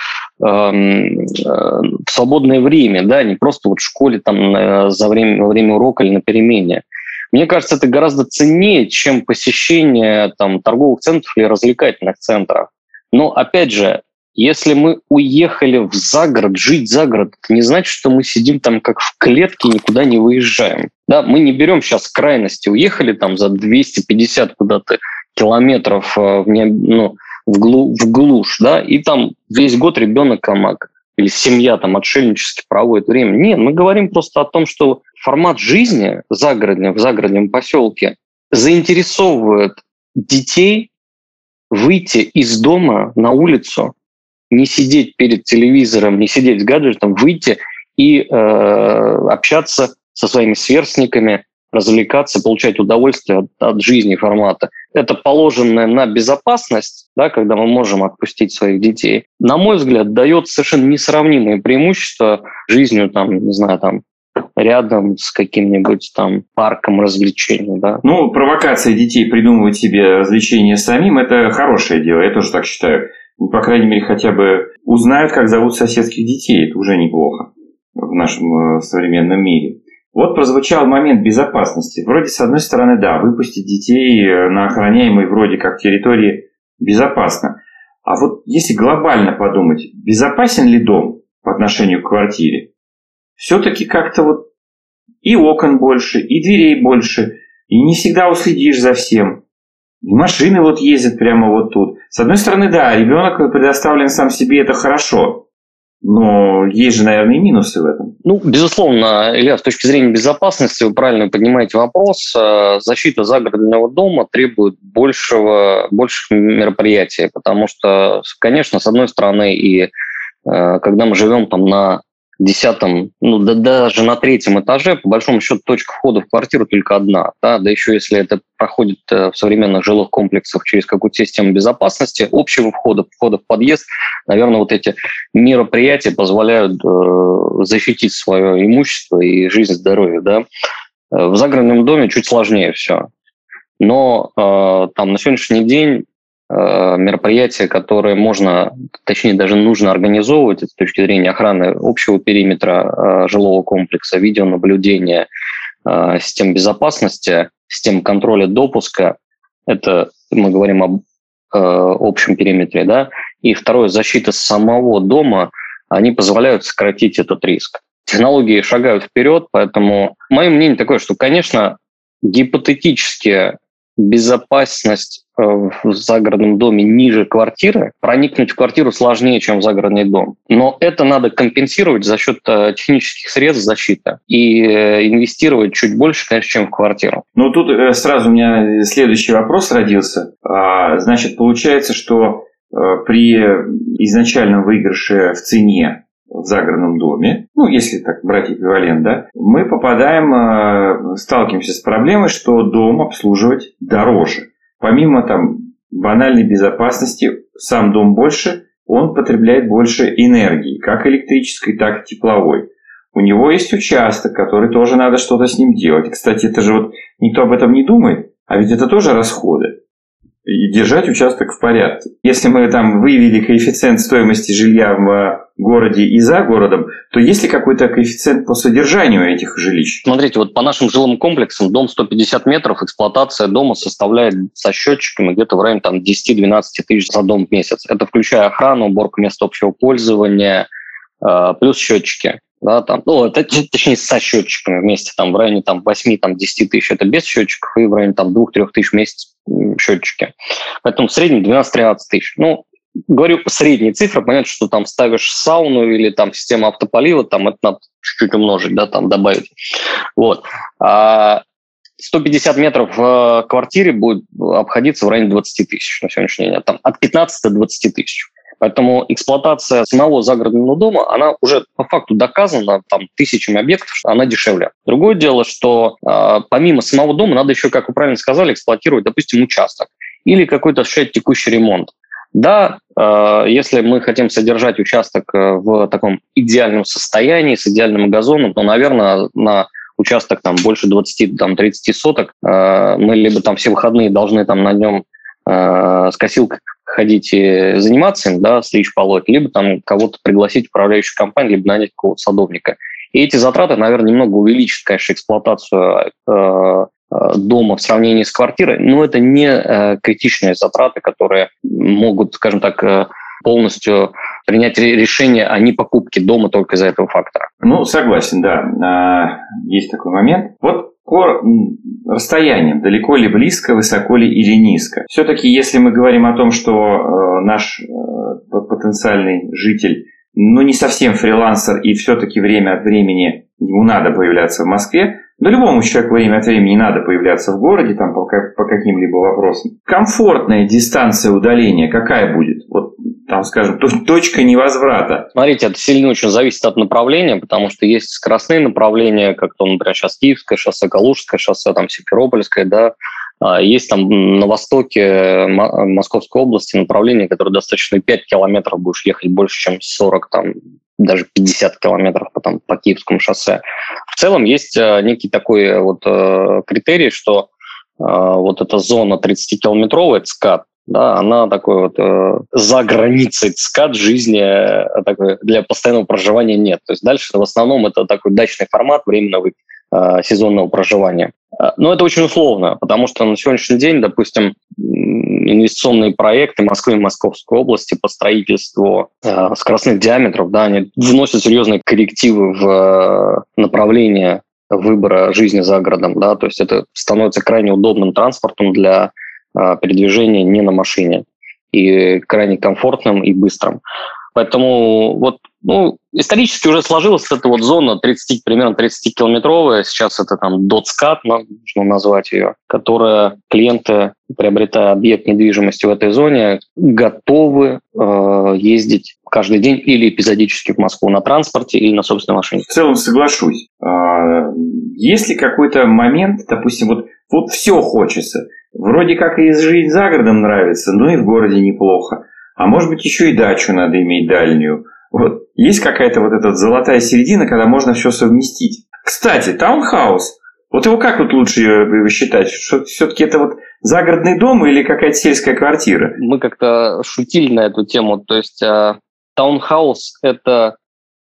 эм, 0.42 1.20
э, 1.20 1.82
свободное 2.08 2.60
время, 2.60 3.04
да, 3.04 3.22
не 3.22 3.36
просто 3.36 3.68
вот 3.68 3.80
в 3.80 3.84
школе 3.84 4.20
там 4.20 4.56
э, 4.56 4.90
за 4.90 5.08
время, 5.08 5.42
во 5.42 5.48
время 5.48 5.74
урока 5.74 6.02
или 6.02 6.12
на 6.12 6.20
перемене. 6.20 6.82
Мне 7.32 7.46
кажется, 7.46 7.76
это 7.76 7.86
гораздо 7.86 8.24
ценнее, 8.24 8.88
чем 8.88 9.22
посещение 9.22 10.32
там, 10.36 10.60
торговых 10.62 11.00
центров 11.00 11.32
или 11.36 11.44
развлекательных 11.44 12.18
центров. 12.18 12.68
Но, 13.12 13.30
опять 13.30 13.70
же, 13.70 14.02
если 14.34 14.74
мы 14.74 15.00
уехали 15.08 15.78
в 15.78 15.92
загород, 15.92 16.56
жить 16.56 16.88
за 16.88 17.06
город, 17.06 17.34
это 17.42 17.52
не 17.52 17.62
значит, 17.62 17.92
что 17.92 18.10
мы 18.10 18.22
сидим 18.22 18.60
там 18.60 18.80
как 18.80 19.00
в 19.00 19.14
клетке 19.18 19.68
никуда 19.68 20.04
не 20.04 20.18
выезжаем. 20.18 20.90
Да, 21.08 21.22
мы 21.22 21.40
не 21.40 21.52
берем 21.52 21.82
сейчас 21.82 22.08
крайности. 22.08 22.68
Уехали 22.68 23.12
там 23.12 23.36
за 23.36 23.48
250 23.48 24.54
куда-то 24.54 24.98
километров 25.34 26.16
э, 26.16 26.42
в, 26.42 26.48
не, 26.48 26.64
ну, 26.64 27.16
в, 27.46 27.58
глу, 27.58 27.94
в 27.98 28.10
глушь, 28.10 28.58
да, 28.60 28.80
и 28.80 28.98
там 28.98 29.32
весь 29.48 29.76
год 29.76 29.98
ребенок 29.98 30.40
там, 30.44 30.76
или 31.16 31.28
семья 31.28 31.76
там 31.76 31.96
отшельнически 31.96 32.64
проводит 32.68 33.08
время. 33.08 33.36
Нет, 33.36 33.58
мы 33.58 33.72
говорим 33.72 34.08
просто 34.08 34.40
о 34.40 34.44
том, 34.44 34.66
что 34.66 35.02
формат 35.20 35.58
жизни 35.58 36.22
в 36.28 36.34
загородном, 36.34 36.94
в 36.94 36.98
загородном 36.98 37.50
поселке 37.50 38.16
заинтересовывает 38.50 39.74
детей 40.14 40.90
выйти 41.70 42.18
из 42.18 42.60
дома 42.60 43.12
на 43.14 43.30
улицу 43.30 43.94
не 44.50 44.66
сидеть 44.66 45.16
перед 45.16 45.44
телевизором, 45.44 46.18
не 46.18 46.26
сидеть 46.26 46.62
с 46.62 46.64
гаджетом, 46.64 47.14
выйти 47.14 47.58
и 47.96 48.20
э, 48.20 48.24
общаться 49.30 49.94
со 50.12 50.26
своими 50.26 50.54
сверстниками, 50.54 51.44
развлекаться, 51.72 52.42
получать 52.42 52.78
удовольствие 52.78 53.40
от, 53.40 53.46
от 53.58 53.82
жизни 53.82 54.16
формата. 54.16 54.70
Это 54.92 55.14
положенное 55.14 55.86
на 55.86 56.06
безопасность, 56.06 57.08
да, 57.16 57.30
когда 57.30 57.56
мы 57.56 57.66
можем 57.66 58.02
отпустить 58.02 58.52
своих 58.52 58.80
детей, 58.80 59.26
на 59.38 59.56
мой 59.56 59.76
взгляд, 59.76 60.12
дает 60.12 60.48
совершенно 60.48 60.86
несравнимые 60.86 61.62
преимущества 61.62 62.42
жизнью, 62.68 63.10
там, 63.10 63.38
не 63.44 63.52
знаю, 63.52 63.78
там, 63.78 64.02
рядом 64.56 65.16
с 65.16 65.32
каким-нибудь 65.32 66.12
там 66.14 66.44
парком 66.54 67.00
развлечений, 67.00 67.78
да. 67.80 68.00
Ну, 68.02 68.30
провокация 68.30 68.94
детей 68.94 69.28
придумывать 69.30 69.76
себе 69.76 70.18
развлечения 70.18 70.76
самим– 70.76 71.18
это 71.18 71.50
хорошее 71.50 72.02
дело, 72.02 72.22
я 72.22 72.32
тоже 72.32 72.50
так 72.50 72.64
считаю 72.64 73.10
ну, 73.40 73.48
по 73.48 73.62
крайней 73.62 73.86
мере, 73.86 74.04
хотя 74.04 74.32
бы 74.32 74.68
узнают, 74.84 75.32
как 75.32 75.48
зовут 75.48 75.74
соседских 75.74 76.26
детей. 76.26 76.68
Это 76.68 76.78
уже 76.78 76.98
неплохо 76.98 77.52
в 77.94 78.12
нашем 78.12 78.76
э, 78.76 78.80
современном 78.82 79.42
мире. 79.42 79.80
Вот 80.12 80.34
прозвучал 80.34 80.86
момент 80.86 81.22
безопасности. 81.22 82.04
Вроде, 82.04 82.26
с 82.26 82.40
одной 82.40 82.60
стороны, 82.60 83.00
да, 83.00 83.20
выпустить 83.20 83.66
детей 83.66 84.26
э, 84.26 84.50
на 84.50 84.66
охраняемой 84.66 85.26
вроде 85.26 85.56
как 85.56 85.78
территории 85.78 86.50
безопасно. 86.80 87.62
А 88.02 88.18
вот 88.18 88.42
если 88.46 88.74
глобально 88.74 89.32
подумать, 89.32 89.82
безопасен 89.94 90.66
ли 90.66 90.82
дом 90.82 91.22
по 91.42 91.52
отношению 91.52 92.02
к 92.02 92.08
квартире? 92.08 92.72
Все-таки 93.36 93.84
как-то 93.84 94.24
вот 94.24 94.46
и 95.20 95.36
окон 95.36 95.78
больше, 95.78 96.20
и 96.20 96.42
дверей 96.42 96.82
больше, 96.82 97.38
и 97.68 97.80
не 97.80 97.94
всегда 97.94 98.30
уследишь 98.30 98.80
за 98.80 98.94
всем. 98.94 99.44
И 100.02 100.12
машины 100.12 100.60
вот 100.60 100.80
ездят 100.80 101.18
прямо 101.18 101.50
вот 101.50 101.72
тут. 101.72 101.98
С 102.08 102.18
одной 102.18 102.36
стороны, 102.36 102.70
да, 102.70 102.96
ребенок 102.96 103.52
предоставлен 103.52 104.08
сам 104.08 104.30
себе, 104.30 104.62
это 104.62 104.72
хорошо. 104.72 105.49
Но 106.02 106.66
есть 106.66 106.96
же, 106.96 107.04
наверное, 107.04 107.36
и 107.36 107.40
минусы 107.40 107.82
в 107.82 107.84
этом. 107.84 108.16
Ну, 108.24 108.40
безусловно, 108.42 109.32
Илья, 109.34 109.58
с 109.58 109.62
точки 109.62 109.86
зрения 109.86 110.12
безопасности, 110.12 110.84
вы 110.84 110.94
правильно 110.94 111.28
поднимаете 111.28 111.76
вопрос. 111.76 112.34
Э, 112.34 112.78
защита 112.80 113.24
загородного 113.24 113.90
дома 113.90 114.26
требует 114.30 114.76
большего, 114.80 115.88
больших 115.90 116.30
мероприятий, 116.30 117.28
потому 117.32 117.66
что, 117.66 118.22
конечно, 118.38 118.78
с 118.78 118.86
одной 118.86 119.08
стороны, 119.08 119.54
и 119.54 119.82
э, 119.82 119.88
когда 120.44 121.04
мы 121.04 121.14
живем 121.14 121.46
там 121.48 121.66
на 121.66 122.00
десятом, 122.40 123.12
ну 123.20 123.38
да, 123.38 123.54
даже 123.54 124.02
на 124.02 124.16
третьем 124.16 124.58
этаже, 124.58 124.96
по 124.96 125.08
большому 125.10 125.40
счету, 125.40 125.60
точка 125.64 125.92
входа 125.92 126.22
в 126.22 126.28
квартиру 126.28 126.66
только 126.66 126.96
одна. 126.96 127.32
Да, 127.42 127.58
да 127.58 127.70
еще 127.70 127.92
если 127.92 128.18
это 128.18 128.40
проходит 128.56 129.00
э, 129.10 129.30
в 129.30 129.36
современных 129.36 129.84
жилых 129.84 130.08
комплексах 130.08 130.64
через 130.64 130.86
какую-то 130.86 131.16
систему 131.16 131.52
безопасности, 131.52 132.26
общего 132.32 132.72
входа, 132.72 133.04
входа 133.14 133.36
в 133.36 133.46
подъезд, 133.46 133.86
наверное, 134.26 134.58
вот 134.58 134.72
эти 134.72 134.94
мероприятия 135.34 136.12
позволяют 136.12 136.82
э, 136.82 137.64
защитить 137.64 138.14
свое 138.14 138.64
имущество 138.64 139.20
и 139.20 139.48
жизнь, 139.50 139.74
здоровье. 139.74 140.22
Да. 140.22 140.44
Э, 141.12 141.26
в 141.26 141.36
загородном 141.36 141.84
доме 141.84 142.08
чуть 142.08 142.26
сложнее 142.26 142.72
все. 142.72 143.08
Но 143.78 144.30
э, 144.36 144.88
там 144.94 145.12
на 145.12 145.18
сегодняшний 145.18 145.64
день 145.64 146.04
мероприятия, 146.52 147.68
которые 147.68 148.16
можно, 148.16 148.72
точнее 149.04 149.34
даже 149.34 149.54
нужно 149.54 149.92
организовывать 149.92 150.68
с 150.68 150.74
точки 150.74 151.00
зрения 151.00 151.30
охраны 151.30 151.76
общего 151.78 152.18
периметра 152.18 153.24
э, 153.24 153.28
жилого 153.28 153.62
комплекса, 153.62 154.18
видеонаблюдения, 154.18 155.28
э, 155.88 156.18
систем 156.20 156.52
безопасности, 156.52 157.50
систем 157.68 158.02
контроля 158.02 158.48
допуска. 158.48 159.16
Это 159.66 160.10
мы 160.30 160.50
говорим 160.50 160.82
об 160.82 161.00
общем 161.52 162.36
периметре, 162.36 162.84
да. 162.84 163.10
И 163.42 163.54
второе, 163.54 163.88
защита 163.88 164.30
самого 164.30 165.00
дома, 165.00 165.50
они 165.88 166.12
позволяют 166.12 166.64
сократить 166.64 167.18
этот 167.18 167.44
риск. 167.44 167.80
Технологии 168.04 168.62
шагают 168.62 169.04
вперед, 169.04 169.46
поэтому 169.50 170.16
мое 170.30 170.50
мнение 170.50 170.76
такое, 170.76 170.98
что, 170.98 171.14
конечно, 171.14 171.78
гипотетически 172.22 173.56
безопасность 173.96 175.24
э, 175.29 175.29
в 175.40 175.92
загородном 175.92 176.58
доме 176.58 176.84
ниже 176.84 177.24
квартиры, 177.24 177.92
проникнуть 178.00 178.50
в 178.50 178.56
квартиру 178.56 178.92
сложнее, 178.92 179.40
чем 179.40 179.58
в 179.58 179.62
загородный 179.62 180.04
дом. 180.04 180.36
Но 180.48 180.76
это 180.80 181.04
надо 181.04 181.30
компенсировать 181.30 182.04
за 182.04 182.18
счет 182.18 182.38
э, 182.46 182.72
технических 182.76 183.30
средств 183.30 183.64
защиты 183.64 184.18
и 184.26 184.62
э, 184.62 185.08
инвестировать 185.08 185.74
чуть 185.74 185.96
больше, 185.96 186.28
конечно, 186.28 186.48
чем 186.48 186.66
в 186.66 186.70
квартиру. 186.70 187.24
Ну, 187.34 187.50
тут 187.50 187.68
сразу 187.96 188.28
у 188.28 188.32
меня 188.32 188.82
следующий 188.84 189.32
вопрос 189.32 189.72
родился. 189.72 190.34
А, 190.42 190.98
значит, 190.98 191.36
получается, 191.36 191.92
что 191.92 192.44
при 193.04 193.34
изначальном 193.98 194.62
выигрыше 194.62 195.32
в 195.32 195.38
цене 195.38 196.04
в 196.30 196.44
загородном 196.44 196.98
доме, 196.98 197.48
ну, 197.54 197.66
если 197.66 197.98
так 197.98 198.24
брать 198.24 198.50
эквивалент, 198.50 199.02
да, 199.02 199.26
мы 199.34 199.68
попадаем, 199.68 200.32
э, 200.32 201.16
сталкиваемся 201.16 201.72
с 201.72 201.80
проблемой, 201.80 202.28
что 202.28 202.62
дом 202.62 203.02
обслуживать 203.02 203.74
дороже. 203.80 204.49
Помимо 204.80 205.22
там 205.26 205.58
банальной 205.90 206.44
безопасности, 206.44 207.44
сам 207.56 207.92
дом 207.92 208.14
больше, 208.14 208.64
он 208.86 209.14
потребляет 209.14 209.68
больше 209.68 210.12
энергии, 210.16 210.78
как 210.78 211.06
электрической, 211.06 211.76
так 211.76 212.02
и 212.02 212.14
тепловой. 212.14 212.70
У 213.12 213.20
него 213.20 213.50
есть 213.50 213.72
участок, 213.72 214.34
который 214.34 214.70
тоже 214.70 214.96
надо 214.96 215.18
что-то 215.18 215.46
с 215.46 215.58
ним 215.58 215.74
делать. 215.74 216.10
Кстати, 216.10 216.46
это 216.46 216.62
же 216.62 216.72
вот 216.72 216.94
никто 217.18 217.42
об 217.42 217.52
этом 217.52 217.72
не 217.72 217.84
думает, 217.84 218.32
а 218.46 218.56
ведь 218.56 218.70
это 218.72 218.86
тоже 218.86 219.12
расходы. 219.12 219.79
И 220.50 220.68
держать 220.72 221.08
участок 221.08 221.52
в 221.52 221.60
порядке. 221.60 222.10
Если 222.24 222.48
мы 222.48 222.68
там 222.68 223.00
выявили 223.00 223.40
коэффициент 223.40 224.00
стоимости 224.00 224.50
жилья 224.50 224.94
в 224.94 225.46
городе 225.56 226.02
и 226.02 226.18
за 226.18 226.42
городом, 226.42 226.86
то 227.12 227.20
есть 227.20 227.44
ли 227.44 227.48
какой-то 227.48 227.86
коэффициент 227.88 228.46
по 228.46 228.54
содержанию 228.54 229.32
этих 229.32 229.56
жилищ? 229.56 230.02
Смотрите, 230.02 230.40
вот 230.40 230.52
по 230.52 230.62
нашим 230.62 230.90
жилым 230.90 231.18
комплексам 231.18 231.72
дом 231.72 231.88
150 231.88 232.46
метров, 232.46 232.82
эксплуатация 232.82 233.46
дома 233.46 233.74
составляет 233.74 234.34
со 234.54 234.72
счетчиками 234.72 235.34
где-то 235.34 235.54
в 235.56 235.60
районе 235.60 235.80
там, 235.80 235.98
10-12 235.98 236.62
тысяч 236.88 237.12
за 237.12 237.22
дом 237.22 237.46
в 237.46 237.50
месяц. 237.52 237.84
Это 237.88 238.06
включая 238.06 238.46
охрану, 238.46 238.86
уборку 238.86 239.20
мест 239.20 239.40
общего 239.42 239.70
пользования, 239.70 240.66
э, 241.24 241.54
плюс 241.60 241.76
счетчики 241.76 242.40
да, 242.60 242.82
там, 242.82 243.02
ну, 243.06 243.24
это, 243.24 243.44
точнее, 243.72 243.96
со 243.96 244.20
счетчиками 244.20 244.80
вместе, 244.80 245.12
там, 245.16 245.32
в 245.32 245.36
районе 245.36 245.62
там, 245.62 245.82
8-10 245.86 246.18
там, 246.18 246.36
тысяч, 246.36 246.90
это 246.90 247.04
без 247.04 247.24
счетчиков, 247.24 247.76
и 247.76 247.86
в 247.86 247.94
районе 247.94 248.14
там 248.14 248.36
2-3 248.36 248.68
тысяч 248.72 248.90
в 248.90 248.94
месяц 248.94 249.34
счетчики. 249.78 250.34
Поэтому 250.82 251.08
в 251.08 251.12
среднем 251.12 251.42
12-13 251.42 251.96
тысяч. 252.08 252.34
Ну, 252.36 252.64
говорю 253.08 253.40
средние 253.46 253.92
цифры, 253.92 254.22
понятно, 254.22 254.50
что 254.50 254.68
там 254.68 254.86
ставишь 254.86 255.32
сауну 255.32 255.84
или 255.84 256.10
там 256.10 256.32
систему 256.32 256.66
автополива, 256.66 257.24
там 257.24 257.48
это 257.48 257.58
надо 257.62 257.78
чуть-чуть 258.02 258.34
умножить, 258.34 258.74
да, 258.74 258.86
там 258.86 259.08
добавить. 259.08 259.50
Вот. 260.16 260.44
А 260.80 261.42
150 262.00 262.56
метров 262.56 262.96
в 262.96 263.46
квартире 263.48 263.92
будет 263.92 264.24
обходиться 264.38 265.06
в 265.06 265.08
районе 265.08 265.30
20 265.30 265.68
тысяч 265.68 266.00
на 266.02 266.10
сегодняшний 266.10 266.46
день, 266.46 266.62
там 266.62 266.78
от 266.82 266.98
15 266.98 267.42
до 267.42 267.50
20 267.50 267.94
тысяч. 267.94 268.26
Поэтому 268.60 269.06
эксплуатация 269.08 269.84
самого 269.86 270.22
загородного 270.22 270.76
дома, 270.76 271.10
она 271.10 271.34
уже 271.40 271.64
по 271.76 271.84
факту 271.84 272.14
доказана 272.14 272.82
там, 272.90 273.08
тысячами 273.16 273.58
объектов, 273.58 273.88
что 273.90 274.10
она 274.10 274.26
дешевле. 274.26 274.70
Другое 274.84 275.14
дело, 275.14 275.44
что 275.44 275.96
э, 276.06 276.40
помимо 276.50 276.82
самого 276.82 277.14
дома 277.14 277.34
надо 277.34 277.52
еще, 277.52 277.70
как 277.70 277.88
вы 277.88 277.94
правильно 277.94 278.18
сказали, 278.18 278.52
эксплуатировать, 278.52 279.04
допустим, 279.04 279.42
участок 279.42 279.88
или 280.26 280.44
какой-то 280.44 280.82
осуществлять 280.82 281.12
текущий 281.12 281.50
ремонт. 281.50 281.88
Да, 282.34 282.80
э, 282.98 283.44
если 283.48 283.80
мы 283.80 284.02
хотим 284.02 284.28
содержать 284.28 284.78
участок 284.78 285.24
э, 285.34 285.52
в 285.54 285.88
таком 285.88 286.20
идеальном 286.34 286.84
состоянии, 286.84 287.54
с 287.54 287.66
идеальным 287.66 288.10
газоном, 288.10 288.52
то, 288.52 288.62
наверное, 288.62 289.30
на 289.32 289.68
участок 289.96 290.42
там 290.42 290.56
больше 290.62 290.86
20-30 290.86 291.70
соток 291.94 292.34
э, 292.44 292.96
мы 292.98 293.16
либо 293.16 293.40
там 293.40 293.56
все 293.56 293.70
выходные 293.70 294.10
должны 294.10 294.44
там 294.44 294.62
на 294.62 294.74
нем 294.74 295.04
э, 295.48 296.10
с 296.12 296.16
косилкой 296.18 296.58
ходить 296.90 297.32
и 297.32 297.74
заниматься 297.76 298.30
им, 298.30 298.42
да, 298.42 298.62
стричь, 298.62 298.92
полоть, 298.94 299.28
либо 299.28 299.50
там 299.50 299.80
кого-то 299.82 300.18
пригласить 300.22 300.68
управляющую 300.68 301.14
компанию, 301.16 301.56
либо 301.56 301.68
нанять 301.68 301.90
какого-то 301.90 302.18
садовника. 302.18 302.76
И 303.12 303.22
эти 303.22 303.36
затраты, 303.36 303.76
наверное, 303.76 304.12
немного 304.12 304.34
увеличат, 304.36 304.84
конечно, 304.84 305.12
эксплуатацию 305.12 306.12
э, 306.28 306.32
э 306.32 306.86
дома 307.36 307.76
в 307.76 307.80
сравнении 307.80 308.22
с 308.22 308.30
квартирой, 308.30 308.78
но 308.78 309.04
это 309.04 309.18
не 309.18 309.46
э, 309.46 309.98
критичные 310.00 310.54
затраты, 310.54 311.00
которые 311.00 311.50
могут, 311.64 312.34
скажем 312.34 312.60
так, 312.60 313.10
полностью 313.42 314.12
принять 314.46 314.78
решение 314.78 315.46
о 315.46 315.58
непокупке 315.58 316.20
дома 316.20 316.50
только 316.50 316.76
из-за 316.76 316.86
этого 316.86 317.08
фактора. 317.08 317.48
Ну, 317.60 317.84
согласен, 317.84 318.42
да. 318.42 318.64
А, 318.82 319.38
есть 319.66 319.90
такой 319.90 320.12
момент. 320.12 320.52
Вот 320.60 320.89
по 321.10 321.42
расстояниям, 322.06 322.80
далеко 322.80 323.16
ли 323.16 323.28
близко, 323.28 323.74
высоко 323.74 324.16
ли 324.16 324.28
или 324.28 324.54
низко. 324.56 325.04
Все-таки, 325.08 325.48
если 325.48 325.78
мы 325.78 325.90
говорим 325.90 326.24
о 326.24 326.36
том, 326.36 326.52
что 326.52 326.72
э, 326.72 327.40
наш 327.44 327.80
э, 327.80 327.84
потенциальный 328.50 329.50
житель, 329.52 330.06
ну, 330.34 330.62
не 330.62 330.72
совсем 330.72 331.14
фрилансер, 331.14 331.80
и 331.80 331.94
все-таки 331.94 332.40
время 332.40 332.78
от 332.78 332.84
времени 332.84 333.48
ему 333.58 333.82
надо 333.82 334.12
появляться 334.12 334.62
в 334.62 334.66
Москве, 334.66 335.20
да 335.40 335.50
любому 335.50 335.82
человеку 335.82 336.14
время 336.14 336.36
от 336.38 336.46
времени 336.46 336.76
надо 336.76 337.00
появляться 337.00 337.52
в 337.52 337.60
городе 337.60 337.94
там, 337.94 338.14
по 338.14 338.26
каким-либо 338.26 339.16
вопросам. 339.16 339.72
Комфортная 339.84 340.68
дистанция 340.68 341.32
удаления 341.32 341.90
какая 341.90 342.36
будет? 342.36 342.58
Вот 342.68 342.94
там, 343.30 343.44
скажем, 343.44 343.78
точка 344.04 344.42
невозврата. 344.42 345.28
Смотрите, 345.32 345.66
это 345.66 345.78
сильно 345.78 346.08
очень 346.08 346.28
зависит 346.28 346.64
от 346.64 346.76
направления, 346.76 347.36
потому 347.36 347.70
что 347.70 347.86
есть 347.86 348.10
скоростные 348.10 348.60
направления, 348.60 349.34
как 349.34 349.54
то, 349.54 349.64
например, 349.64 349.94
сейчас 349.94 350.18
Киевское 350.18 350.58
шоссе, 350.58 350.88
Калужское 350.88 351.38
шоссе, 351.38 351.72
там 351.72 351.88
Симферопольское, 351.88 352.64
да, 352.66 352.94
а 353.40 353.62
есть 353.62 353.88
там 353.88 354.38
на 354.38 354.46
востоке 354.46 355.46
Московской 355.46 356.42
области 356.42 356.76
направление, 356.76 357.28
которое 357.28 357.52
достаточно 357.52 358.00
5 358.00 358.26
километров 358.26 358.80
будешь 358.80 359.06
ехать 359.06 359.30
больше, 359.30 359.58
чем 359.58 359.80
40, 359.80 360.28
там, 360.28 360.52
даже 360.98 361.26
50 361.32 361.78
километров 361.78 362.28
по, 362.34 362.40
там, 362.40 362.60
по 362.60 362.76
Киевскому 362.76 363.18
шоссе. 363.18 363.62
В 364.08 364.16
целом 364.16 364.44
есть 364.44 364.76
э, 364.76 365.00
некий 365.02 365.30
такой 365.30 365.64
э, 365.64 365.80
вот 365.80 366.02
э, 366.04 366.62
критерий, 366.66 367.10
что 367.10 367.48
вот 368.02 368.62
эта 368.62 368.78
зона 368.78 369.20
30-километровая, 369.22 370.22
ЦКАД, 370.22 370.62
да, 370.90 371.14
она 371.14 371.46
такой 371.46 371.82
вот 371.82 371.94
э, 371.98 372.38
за 372.52 372.82
границей 372.82 373.52
скат 373.56 373.94
жизни 373.94 374.40
э, 374.40 375.02
такой, 375.04 375.38
для 375.40 375.62
постоянного 375.62 376.04
проживания 376.04 376.56
нет. 376.56 376.80
То 376.84 376.92
есть 376.92 377.04
дальше 377.04 377.38
в 377.38 377.40
основном 377.40 377.86
это 377.86 378.06
такой 378.06 378.32
дачный 378.32 378.66
формат 378.68 379.02
временного 379.06 379.50
э, 379.92 380.22
сезонного 380.24 380.66
проживания. 380.66 381.30
Э, 381.62 381.70
но 381.76 381.92
это 381.92 382.02
очень 382.02 382.24
условно, 382.24 382.76
потому 382.80 383.06
что 383.06 383.24
на 383.24 383.36
сегодняшний 383.36 383.78
день, 383.78 384.00
допустим, 384.00 384.54
инвестиционные 384.76 386.12
проекты 386.12 386.64
Москвы 386.64 386.94
и 386.94 386.98
Московской 386.98 387.58
области 387.58 387.96
по 388.00 388.08
строительству 388.08 389.10
э, 389.24 389.54
скоростных 389.54 390.00
диаметров, 390.00 390.50
да, 390.50 390.64
они 390.64 390.90
вносят 390.96 391.44
серьезные 391.44 391.80
коррективы 391.84 392.52
в 392.52 392.68
э, 392.68 393.42
направление 393.56 394.42
выбора 394.68 395.32
жизни 395.32 395.60
за 395.60 395.78
городом, 395.78 396.18
да, 396.18 396.34
то 396.34 396.46
есть 396.46 396.60
это 396.60 396.84
становится 396.94 397.42
крайне 397.42 397.72
удобным 397.72 398.12
транспортом 398.12 398.72
для 398.72 399.12
передвижение 399.54 400.44
не 400.44 400.60
на 400.62 400.72
машине 400.72 401.24
и 401.72 402.20
крайне 402.20 402.56
комфортным 402.56 403.22
и 403.22 403.32
быстрым. 403.32 403.80
Поэтому 404.32 405.18
вот, 405.18 405.38
ну, 405.62 405.98
исторически 406.12 406.68
уже 406.68 406.82
сложилась 406.82 407.30
эта 407.32 407.48
вот 407.48 407.62
зона 407.62 407.98
30, 407.98 408.44
примерно 408.44 408.74
30-километровая, 408.74 409.82
сейчас 409.82 410.20
это 410.20 410.36
там 410.36 410.68
дотскат, 410.68 411.24
нужно 411.24 411.84
назвать 411.84 412.30
ее, 412.30 412.54
которая 412.68 413.38
клиенты, 413.48 414.12
приобретая 414.36 414.92
объект 414.92 415.26
недвижимости 415.26 415.86
в 415.86 415.90
этой 415.90 416.12
зоне, 416.12 416.60
готовы 416.76 417.80
э, 417.98 418.54
ездить 418.56 419.16
каждый 419.30 419.58
день 419.58 419.80
или 419.84 420.08
эпизодически 420.08 420.72
в 420.72 420.78
Москву 420.78 421.08
на 421.10 421.20
транспорте 421.20 421.78
или 421.78 421.94
на 421.94 422.02
собственной 422.02 422.36
машине. 422.36 422.62
В 422.68 422.72
целом 422.72 422.94
соглашусь. 422.94 423.68
А, 423.82 424.50
есть 424.96 425.28
ли 425.28 425.36
какой-то 425.36 425.86
момент, 425.86 426.40
допустим, 426.48 426.88
вот, 426.88 427.06
вот 427.30 427.50
все 427.50 427.80
хочется– 427.80 428.40
Вроде 428.72 429.16
как 429.16 429.38
и 429.38 429.52
жить 429.52 429.92
за 429.92 430.08
городом 430.10 430.42
нравится, 430.42 430.92
но 430.92 431.12
и 431.12 431.16
в 431.16 431.24
городе 431.24 431.60
неплохо. 431.60 432.26
А 432.54 432.66
может 432.66 432.88
быть 432.88 433.04
еще 433.04 433.30
и 433.30 433.36
дачу 433.36 433.72
надо 433.72 434.00
иметь 434.00 434.28
дальнюю. 434.28 434.84
Вот 435.10 435.44
есть 435.54 435.80
какая-то 435.80 436.20
вот 436.20 436.32
эта 436.32 436.54
золотая 436.54 437.00
середина, 437.00 437.46
когда 437.46 437.66
можно 437.66 437.94
все 437.94 438.10
совместить. 438.10 438.86
Кстати, 439.04 439.52
таунхаус. 439.52 440.38
Вот 440.70 440.86
его 440.86 440.98
как 440.98 441.18
вот 441.18 441.32
лучше 441.32 442.08
считать? 442.10 442.48
Что 442.48 442.84
все-таки 442.84 443.24
это 443.24 443.40
вот 443.40 443.54
загородный 443.80 444.38
дом 444.38 444.64
или 444.64 444.84
какая-то 444.84 445.16
сельская 445.16 445.56
квартира? 445.56 446.14
Мы 446.18 446.38
как-то 446.38 447.02
шутили 447.02 447.52
на 447.52 447.66
эту 447.66 447.84
тему. 447.84 448.20
То 448.20 448.36
есть 448.36 448.62
э, 448.62 448.94
таунхаус 449.34 450.18
это 450.22 450.76